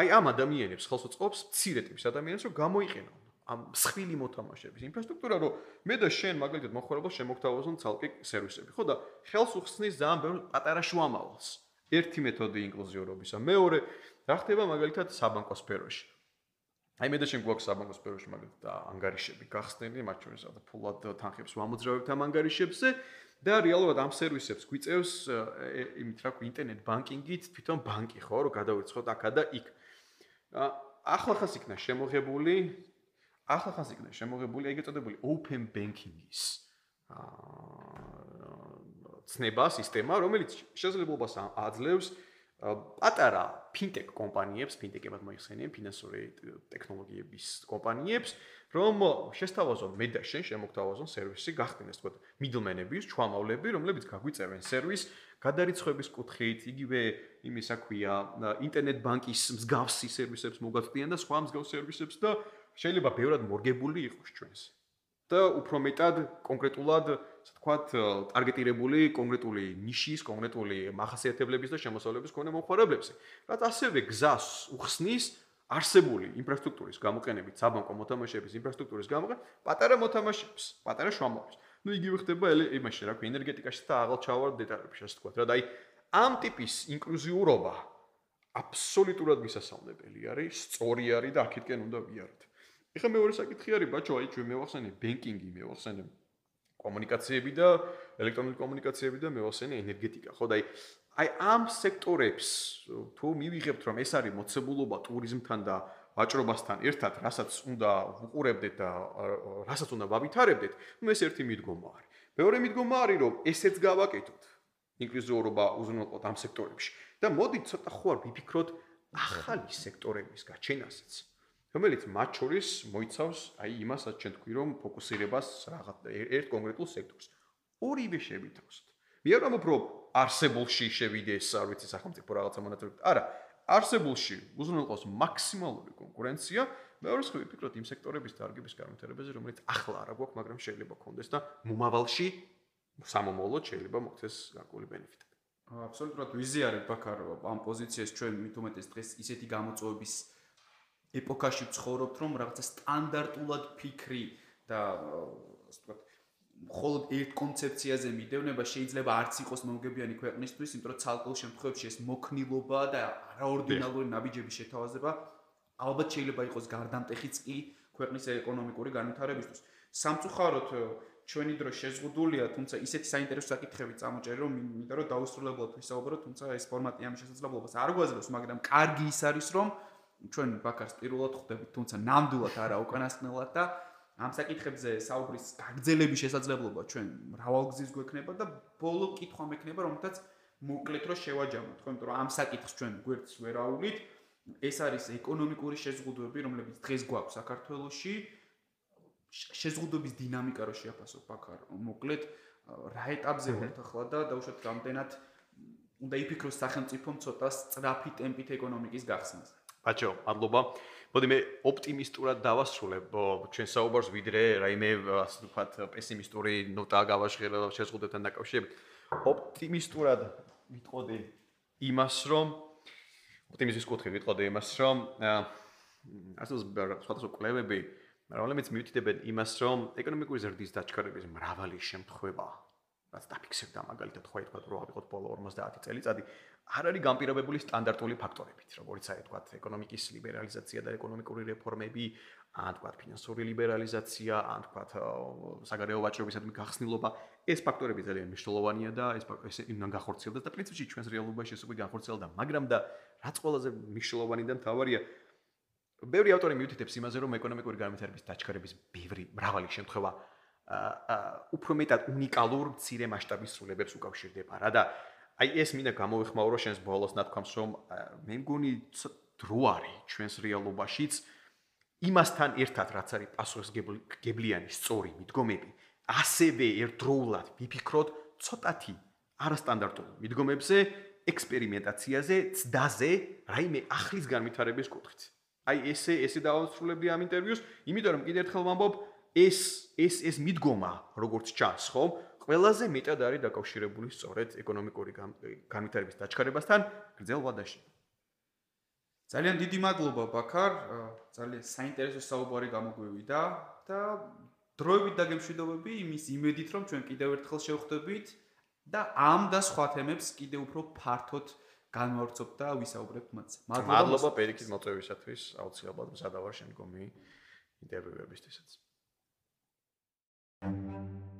აი 0.00 0.06
ამ 0.08 0.24
ადამიანებს 0.32 0.88
ხელს 0.88 1.04
უწყობს 1.12 1.38
ცირე 1.52 1.82
ტიპის 1.84 2.08
ადამიანებს, 2.08 2.44
რომ 2.48 2.54
გამოიყენონ 2.64 3.16
ამ 3.44 3.60
მსხვილი 3.76 4.16
მოთამაშეების 4.24 4.82
ინფრასტრუქტურა, 4.88 5.36
რომ 5.36 5.52
მე 5.84 5.94
და 6.00 6.08
შენ 6.08 6.34
მაგალითად 6.40 6.72
მოხარებულ 6.72 7.12
შემოგთავაზონ 7.12 7.76
ცალკე 7.76 8.08
სერვისები, 8.24 8.70
ხო 8.72 8.82
და 8.88 8.94
ხელს 9.28 9.52
უხსნის 9.60 10.00
ძალიან 10.00 10.18
ბევრ 10.24 10.36
პატარა 10.48 10.80
შუამავალს. 10.80 11.48
ერთი 11.92 12.20
მეთოდი 12.24 12.60
ინკლუზიურობისა, 12.72 13.36
მეორე 13.44 13.78
რა 14.24 14.36
ხდება 14.40 14.64
მაგალითად 14.64 15.12
საბანკო 15.12 15.54
სფეროში. 15.60 16.08
აი 17.02 17.10
მე 17.10 17.18
და 17.18 17.26
შენ 17.26 17.42
გვაქვს 17.42 17.66
საბანკო 17.66 17.94
სფეროში 17.98 18.28
მაგალითად 18.30 18.66
ანგარიშები 18.94 19.46
გახსნილი, 19.50 20.04
მათ 20.06 20.18
შორის 20.24 20.44
და 20.46 20.60
ფულად 20.70 21.06
თანხებს 21.18 21.56
ვამოძრავებთ 21.58 22.10
ამ 22.14 22.20
ანგარიშებზე 22.28 22.92
და 23.44 23.54
რეალურად 23.66 23.98
ამ 23.98 24.12
სერვისებს 24.14 24.68
გვიწევს 24.70 25.12
იმით 26.00 26.22
რა 26.22 26.30
ქვია 26.38 26.48
ინტერნეტ 26.54 26.80
ბანკინგით 26.86 27.50
თვითონ 27.50 27.82
ბანკი 27.82 28.22
ხო 28.22 28.38
რომ 28.46 28.54
გადავირცხოთ 28.54 29.06
აქა 29.10 29.30
და 29.34 29.42
იქ. 29.58 29.66
ახლა 31.04 31.34
ხას 31.36 31.58
იქნა 31.58 31.76
შემოღებული 31.76 32.56
ახლა 33.50 33.70
ხას 33.76 33.90
იქნა 33.92 34.10
შემოღებული 34.14 34.70
ეგ 34.70 34.86
ეწოდებული 34.86 35.18
open 35.20 35.66
banking-ის 35.74 36.40
აა 37.10 37.84
ცნება 39.28 39.66
სისტემა 39.72 40.20
რომელიც 40.24 40.54
შესაძლებლობას 40.78 41.36
აძლევს 41.40 42.12
პატარა 42.62 43.44
ფინტეკ 43.74 44.12
კომპანიებს, 44.16 44.78
ფინტეკებად 44.80 45.24
მოიხსენიებ, 45.26 45.70
ფინანსური 45.74 46.22
ტექნოლოგიების 46.72 47.46
კომპანიებს, 47.68 48.30
რომ 48.74 49.02
შესთავაზონ 49.38 49.92
მე 49.98 50.06
და 50.14 50.22
შენ 50.24 50.42
შემოგთავაზონ 50.48 51.08
სერვისი, 51.10 51.50
გახდინეს 51.58 52.00
თქო 52.00 52.14
მიდლმენების, 52.42 53.08
ჩვამავლები, 53.10 53.68
რომლებიც 53.76 54.04
გაგვიწევენ 54.10 54.62
სერვის 54.64 55.02
გადარიცხვების 55.44 56.08
კუთხით, 56.14 56.60
იგივე 56.72 57.00
იმის 57.44 57.66
აქვია 57.74 58.12
ინტერნეტ 58.64 58.98
ბანკის 59.04 59.42
მსგავსი 59.60 60.08
სერვისებს 60.08 60.62
მოგაწვდიან 60.64 61.12
და 61.12 61.18
სხვა 61.20 61.38
მსგავს 61.44 61.70
სერვისებს 61.74 62.16
და 62.24 62.30
შეიძლება 62.80 63.10
ბევრად 63.18 63.42
მორგებული 63.50 64.08
იყოს 64.08 64.30
ჩვენს. 64.38 64.62
და 65.24 65.40
უფრო 65.60 65.76
მეტად 65.80 66.16
კონკრეტულად, 66.44 67.06
ასე 67.16 67.33
ვთქვათ, 67.52 67.86
ტარგეტირებული 68.32 69.12
კონკრეტული 69.16 69.64
ნიშის, 69.84 70.24
კონკრეტული 70.24 70.78
მახასიათებლების 70.96 71.74
და 71.74 71.78
შემოსავლების 71.84 72.32
მქონე 72.34 72.50
მომხმარებლებს. 72.54 73.08
რაც 73.50 73.60
ასევე 73.68 74.04
გზას 74.08 74.46
უხსნის 74.76 75.24
არსებული 75.74 76.28
ინფრასტრუქტურის 76.40 76.98
გამოყენებით, 77.00 77.56
საბანკო 77.60 77.92
მოთამაშეების 78.00 78.52
ინფრასტრუქტურის 78.60 79.08
გამოყენებით, 79.08 79.44
პატარა 79.64 79.96
მოთამაშეებს, 80.00 80.64
პატარა 80.84 81.10
შრომებს. 81.10 81.54
ну 81.84 81.92
იგივე 81.92 82.16
ხდება 82.24 82.46
იმაში, 82.80 83.02
რა 83.04 83.14
ქვია, 83.20 83.28
ენერგეტიკაში 83.28 83.82
და 83.88 83.94
აღარ 84.08 84.18
ჩავარ 84.24 84.50
დეტალებში, 84.56 85.02
ასე 85.04 85.16
ვთქვათ, 85.20 85.34
რა 85.36 85.44
და 85.44 85.52
აი 85.52 85.62
ამ 86.16 86.32
ტიპის 86.40 86.74
ინკლუზიურობა 86.96 87.74
აბსოლუტურად 88.54 89.38
მისასალმებელი 89.44 90.20
არის, 90.32 90.54
სწორი 90.70 91.04
არის 91.18 91.32
და 91.34 91.40
აქეთკენ 91.44 91.80
უნდა 91.84 91.98
ვიაროთ. 92.08 92.40
ეხლა 92.94 93.08
მეორე 93.10 93.32
საკითხი 93.34 93.70
არის 93.76 93.88
ბაჭო, 93.90 94.12
აი 94.22 94.26
ჩვენ 94.32 94.46
მევახსენე 94.54 94.90
ბენკინგი, 95.02 95.48
მევახსენე 95.58 96.02
კომუნიკაციები 96.84 97.50
და 97.56 97.68
ელექტრონული 98.20 98.56
კომუნიკაციები 98.60 99.18
და 99.24 99.28
მევახსენე 99.34 99.74
ენერგეტიკა, 99.84 100.30
ხო 100.36 100.44
და 100.50 100.54
აი 100.60 100.62
აი 101.14 101.28
ამ 101.40 101.62
სექტორებს 101.70 102.48
თუ 103.18 103.26
მივიღებთ 103.40 103.82
რომ 103.86 103.96
ეს 104.02 104.10
არის 104.18 104.34
მოცებულობა 104.34 104.96
ტურიზმთან 105.06 105.60
და 105.64 105.76
ვაჭრობასთან 106.14 106.78
ერთად, 106.86 107.12
რასაც 107.26 107.50
უნდა 107.70 107.90
უყურებდეთ 108.26 108.74
და 108.78 108.88
რასაც 109.66 109.88
უნდა 109.94 110.06
ვავითარებდეთ, 110.10 110.72
ну 111.02 111.10
ეს 111.10 111.20
ერთი 111.26 111.42
მიდგომა 111.42 111.88
არის. 111.90 112.08
მეორე 112.38 112.56
მიდგომა 112.66 112.96
არის 113.04 113.18
რომ 113.22 113.32
ესეც 113.50 113.74
გავაკეთოთ. 113.82 114.42
ინკლუზიურობა 115.02 115.64
უზრუნველყოთ 115.82 116.22
ამ 116.30 116.36
სექტორებში 116.38 116.90
და 117.18 117.26
მოდი 117.34 117.58
ცოტა 117.66 117.90
ხო 117.98 118.08
არ 118.14 118.18
ვიფიქროთ 118.24 118.68
ახალი 119.14 119.70
სექტორების 119.74 120.42
გაჩენასაც. 120.50 121.33
რომელიც 121.74 122.02
მათ 122.06 122.30
შორის 122.38 122.68
მოიცავს 122.94 123.40
აი 123.58 123.70
იმასაც 123.82 124.14
ჩვენ 124.22 124.32
თქვი 124.38 124.52
რომ 124.54 124.68
ფოკუსირებას 124.78 125.48
რაღაც 125.74 125.98
ერთ 126.38 126.46
კონკრეტულ 126.54 126.86
სექტორს. 126.86 127.26
ორივე 127.82 128.18
შევითავსოთ. 128.22 128.86
მე 129.24 129.30
არ 129.34 129.42
ამბობ 129.48 129.64
რომ 129.66 129.82
არსებულში 130.14 130.86
შევიდეს, 130.94 131.46
არ 131.58 131.66
ვიცი, 131.74 131.86
სახელმწიფო 131.90 132.30
რაღაცა 132.38 132.60
მონაწილეობით. 132.62 133.00
არა, 133.02 133.22
არსებულში 133.74 134.36
უზრუნველყოს 134.54 135.02
მაქსიმალური 135.10 135.92
კონკურენცია, 135.98 136.62
მეორეს 137.02 137.28
ხრი 137.34 137.38
ვიფიქროთ 137.42 137.74
იმ 137.80 137.86
სექტორების 137.90 138.32
დარგების 138.38 138.74
განვითარებაზე, 138.78 139.30
რომელიც 139.34 139.58
ახლა 139.66 139.96
არ 140.04 140.08
აქვს, 140.14 140.32
მაგრამ 140.38 140.58
შეიძლება 140.62 140.94
კონდეს 141.02 141.28
და 141.34 141.38
მომავალში 141.66 142.26
სამომავლოდ 143.02 143.62
შეიძლება 143.66 143.98
მოქცეს 144.06 144.34
გარკვეული 144.54 144.86
ბენეფიტები. 144.94 145.34
აბსოლუტურად 145.64 146.30
ვიზიარებ 146.38 146.84
ბაქარ 146.86 147.18
ამ 147.50 147.58
პოზიციას 147.64 148.10
ჩვენ 148.14 148.34
მით 148.44 148.54
უმეტეს 148.60 148.86
დღეს 148.92 149.08
ისეთი 149.24 149.46
გამოწვევების 149.48 150.12
ეპოქაში 151.20 151.64
ვცხოვრობთ, 151.70 152.16
რომ 152.22 152.32
რაღაცა 152.42 152.64
სტანდარტულად 152.70 153.64
ფიქრი 153.78 154.24
და 154.70 154.80
ასე 155.70 155.80
ვთქვათ, 155.80 156.00
მხოლოდ 156.64 157.02
ერთ 157.18 157.30
კონცეფციაზე 157.38 158.08
მიდევნება 158.18 158.64
შეიძლება 158.72 159.10
არც 159.20 159.34
იყოს 159.44 159.62
მომგებიანი 159.68 160.14
ქვეყნისთვის, 160.22 160.74
იმიტომ 160.74 160.90
რომ 160.94 161.00
ცალკეულ 161.04 161.36
შემთხვევებში 161.42 161.84
ეს 161.90 161.96
მოქნილობა 162.08 162.80
და 162.94 163.02
არაორდინალური 163.34 164.06
ნაბიჯების 164.14 164.58
შეთავაზება 164.60 165.10
ალბათ 165.84 166.08
შეიძლება 166.14 166.42
იყოს 166.48 166.66
გარდამტეხიც 166.74 167.34
კი 167.44 167.56
ქვეყნის 167.98 168.24
ეკონომიკური 168.38 168.90
განვითარებისთვის. 168.94 169.60
სამწუხაროდ 169.94 170.70
ჩვენი 171.24 171.54
დრო 171.56 171.70
შეზღუდულია, 171.72 172.44
თუმცა 172.52 172.76
ისეთი 172.84 173.08
საინტერესო 173.08 173.48
საკითხები 173.54 173.94
წამოჭერი, 174.00 174.38
რომ 174.44 174.52
მინდა 174.76 174.94
რომ 174.98 175.06
დაუსრულებლად 175.12 175.70
ვისაუბრო, 175.78 176.16
თუმცა 176.24 176.44
ეს 176.58 176.64
ფორმატი 176.68 177.02
ამ 177.08 177.14
შესაძლებლობას 177.16 177.74
არ 177.80 177.90
გვაძლევს, 177.96 178.28
მაგრამ 178.36 178.58
კარგი 178.60 179.04
ის 179.08 179.20
არის, 179.24 179.48
რომ 179.56 179.68
ჩვენ 180.32 180.48
ბაქარს 180.64 180.94
პირველად 181.00 181.32
ხვდებით, 181.38 181.70
თუმცა 181.76 181.96
ნამდვილად 182.08 182.56
არა 182.64 182.76
უკანასკნელად 182.84 183.50
და 183.56 183.64
ამ 184.14 184.30
საკითხებზე 184.30 184.90
საუბრის 185.02 185.46
გაგრძელების 185.58 186.20
შესაძლებლობა 186.24 186.82
ჩვენ 186.92 187.06
მრავალგზის 187.34 187.90
გვექნება 187.96 188.32
და 188.38 188.44
ბოლო 188.78 189.06
კითხვა 189.18 189.44
მექნება, 189.50 189.80
რომელთაც 189.86 190.20
მოკლედ 190.64 191.04
რო 191.10 191.16
შევაჯამოთ, 191.18 191.78
ხო, 191.82 191.88
იმიტომ 191.90 192.08
რომ 192.08 192.16
ამ 192.22 192.28
საკითხს 192.30 192.72
ჩვენ 192.78 192.92
გვერდს 193.04 193.32
ვერაულით. 193.42 193.98
ეს 194.60 194.76
არის 194.84 195.04
ეკონომიკური 195.18 195.76
შეზღუდვები, 195.80 196.38
რომლებიც 196.46 196.76
დღეს 196.84 197.02
გვაქვს 197.10 197.36
საქართველოში. 197.40 198.14
შეზღუდვების 199.34 200.12
დინამიკა 200.20 200.62
რო 200.68 200.74
შეაფასო 200.78 201.18
ბაქარ, 201.26 201.60
მოკლედ 201.74 202.22
რა 202.94 203.04
ეტაპზე 203.16 203.50
ვართ 203.58 203.76
ახლა 203.82 204.04
და 204.12 204.18
დაუშვათ 204.30 204.58
რამდენად 204.68 205.10
უნდა 206.04 206.16
იფიქროს 206.22 206.56
სახელმწიფომ 206.62 207.16
ცოტა 207.24 207.48
სწრაფი 207.56 208.10
ტემპით 208.20 208.48
ეკონომიკის 208.56 209.04
გახსნას. 209.10 209.48
ბაჭო, 209.84 210.10
მადლობა. 210.24 210.60
მოდი 211.14 211.26
მე 211.30 211.38
ოპტიმისტურად 211.68 212.40
დავასრულებ 212.42 213.12
ჩვენ 213.54 213.68
საუბარს 213.70 214.08
ვიდრე 214.10 214.42
რაიმე 214.64 214.88
ასე 215.22 215.46
ვთქვათ 215.46 215.72
პესიმისტური 215.94 216.54
ნოტა 216.74 217.00
გავაშღერო 217.06 217.70
შეზღუდვებთან 217.70 218.22
დაკავშირებით. 218.26 218.72
ოპტიმისტურად 219.14 220.20
ვიტყოდი 220.74 221.18
იმას, 221.86 222.16
რომ 222.32 222.46
ოპტიმიზმის 223.54 223.86
კუთხე 223.86 224.08
ვიტყოდი 224.16 224.42
იმას, 224.50 224.68
რომ 224.82 224.96
ასე 226.42 226.52
სხვადასხვა 227.06 227.30
კვლევები 227.38 227.78
რომლებიც 228.34 228.66
მიუთითებენ 228.74 229.16
იმას, 229.30 229.52
რომ 229.62 229.78
ეკონომიკური 230.00 230.38
ზრდის 230.42 230.74
დაჩქარების 230.74 231.30
მრავალი 231.30 231.78
შემთხვევა 231.78 232.63
რაც 233.14 233.24
დაფიქსირდა 233.30 233.80
მაგალითად 233.90 234.24
ხო 234.30 234.42
ითქვა 234.44 234.58
რომ 234.68 234.82
ავიღოთ 234.84 235.06
ბოლო 235.14 235.36
50 235.38 235.84
წელიწადი 235.86 236.22
არ 236.64 236.88
არის 236.90 237.02
განპირობებული 237.04 237.58
სტანდარტული 237.60 238.16
ფაქტორებით, 238.18 238.76
როგორიც 238.80 239.08
არის 239.12 239.24
თქვა 239.28 239.40
ეკონომიკის 239.58 240.04
ლიბერალიზაცია 240.16 240.80
და 240.86 240.94
ეკონომიკური 240.96 241.44
რეფორმები, 241.52 242.04
ან 242.64 242.78
თქვა 242.78 242.90
ფინანსური 243.04 243.44
ლიბერალიზაცია, 243.50 244.34
ან 244.48 244.64
თქვა 244.64 244.82
საგარეო 245.68 246.00
ვაჭრობისადმი 246.06 246.52
გახსნილობა, 246.56 247.08
ეს 247.52 247.60
ფაქტორები 247.68 248.02
ძალიან 248.08 248.32
მნიშვნელოვანია 248.32 248.90
და 248.96 249.06
ეს 249.20 249.24
ეს 249.44 249.56
იმან 249.68 249.90
გახორციელდა 249.92 250.40
და 250.40 250.50
პრინციპში 250.56 250.84
ჩვენს 250.88 251.08
რეალობაში 251.12 251.52
ეს 251.58 251.62
უკვე 251.68 251.76
გახორციელდა, 251.84 252.26
მაგრამ 252.40 252.64
და 252.72 252.78
რაც 253.28 253.36
ყველაზე 253.44 253.68
მნიშვნელოვანი 253.92 254.44
და 254.48 254.54
მთავარია 254.64 255.00
ბევრი 256.04 256.30
ავტორი 256.36 256.54
მიუთითებს 256.58 256.96
იმაზე, 257.00 257.18
რომ 257.20 257.36
ეკონომიკური 257.38 257.76
განვითარების 257.80 258.24
დაჩქარების 258.24 258.72
ბევრი 258.92 259.24
მრავალი 259.36 259.68
შემთხვევა 259.68 260.10
აა 260.14 260.33
უფრო 260.64 261.72
მეტად 261.76 262.08
უნიკალურ 262.08 262.72
მცირე 262.72 263.06
მასშტაბის 263.12 263.52
სრულებებს 263.52 263.96
უკავშირდება 264.00 264.60
რა 264.64 264.70
და 264.72 264.82
აი 265.44 265.48
ეს 265.60 265.74
მინდა 265.76 265.92
გამოვიხმაურო 265.98 266.58
შენს 266.64 266.80
ბოლოს 266.86 267.12
ნათქვამს 267.18 267.52
რომ 267.58 267.70
მე 268.24 268.36
მგონი 268.40 268.72
დრო 269.44 269.60
არის 269.76 269.96
ჩვენს 270.08 270.34
რეალობაშიც. 270.46 271.12
იმასთან 272.04 272.50
ერთად 272.64 272.88
რაც 272.96 273.08
არის 273.16 273.30
პასუხისგებლიანი 273.36 274.68
სწორი 274.72 275.10
მიდგომები 275.20 275.68
ასევე 276.04 276.66
ერთდროულად 276.84 277.46
ვიფიქროთ 277.60 278.08
ცოტათი 278.44 278.94
არასტანდარტულ 279.44 280.08
მიდგომებზე 280.24 280.78
ექსპერიმენტაციაზე 281.32 282.36
ცდაზე 282.60 283.10
რაიმე 283.48 283.80
ახლის 283.88 284.26
განვითარების 284.28 284.88
კუთხით. 284.92 285.20
აი 285.64 285.78
ესე 285.92 286.14
ესე 286.28 286.44
დავასრულებდი 286.44 287.08
ამ 287.08 287.24
ინტერვიუს 287.24 287.60
იმიტომ 287.88 288.12
რომ 288.14 288.22
კიდევ 288.28 288.40
ერთხელ 288.44 288.64
ვამბობ 288.68 288.94
ეს 289.34 289.58
ეს 289.98 290.22
ეს 290.22 290.36
მიდგომა 290.38 290.92
როგორც 291.18 291.50
ჩანს 291.58 291.90
ხო 291.94 292.04
ყველაზე 292.44 292.86
მეტად 292.92 293.20
არის 293.24 293.40
დაკავშირებული 293.48 294.08
სწორედ 294.12 294.48
ეკონომიკური 294.62 295.12
განვითარების 295.74 296.18
დაჩქარებასთან 296.20 296.80
გრძელ 297.18 297.40
ვადაში. 297.40 297.80
ძალიან 299.32 299.56
დიდი 299.58 299.78
მადლობა 299.80 300.24
ბაქარ, 300.36 300.72
ძალიან 301.32 301.64
საინტერესო 301.64 302.20
საუბარი 302.20 302.68
გამოგვივიდა 302.68 303.40
და 303.88 304.00
დროებით 304.76 305.14
დაგემშვიდობები 305.20 305.92
იმის 306.04 306.24
იმედით 306.36 306.68
რომ 306.76 306.82
ჩვენ 306.90 307.02
კიდევ 307.08 307.28
ერთხელ 307.40 307.60
შევხვდებით 307.66 308.26
და 308.92 309.00
ამ 309.16 309.48
და 309.48 309.60
სხვა 309.64 309.86
თემებს 309.96 310.26
კიდევ 310.36 310.60
უფრო 310.68 310.80
ფართოდ 311.00 311.46
განვავრცობთ 311.94 312.54
და 312.60 312.68
ვისაუბრებთ 312.84 313.28
მათ. 313.38 313.48
მადლობა. 313.72 313.88
მადლობა 313.94 314.30
პერიკის 314.36 314.68
მოწვევისათვის, 314.74 315.42
აუცილებლად 315.62 316.08
მზადავარ 316.12 316.52
შემდგომი 316.60 317.04
ინტერვიუებისთვისაც. 317.86 318.83
thank 320.64 320.78
you 320.88 321.33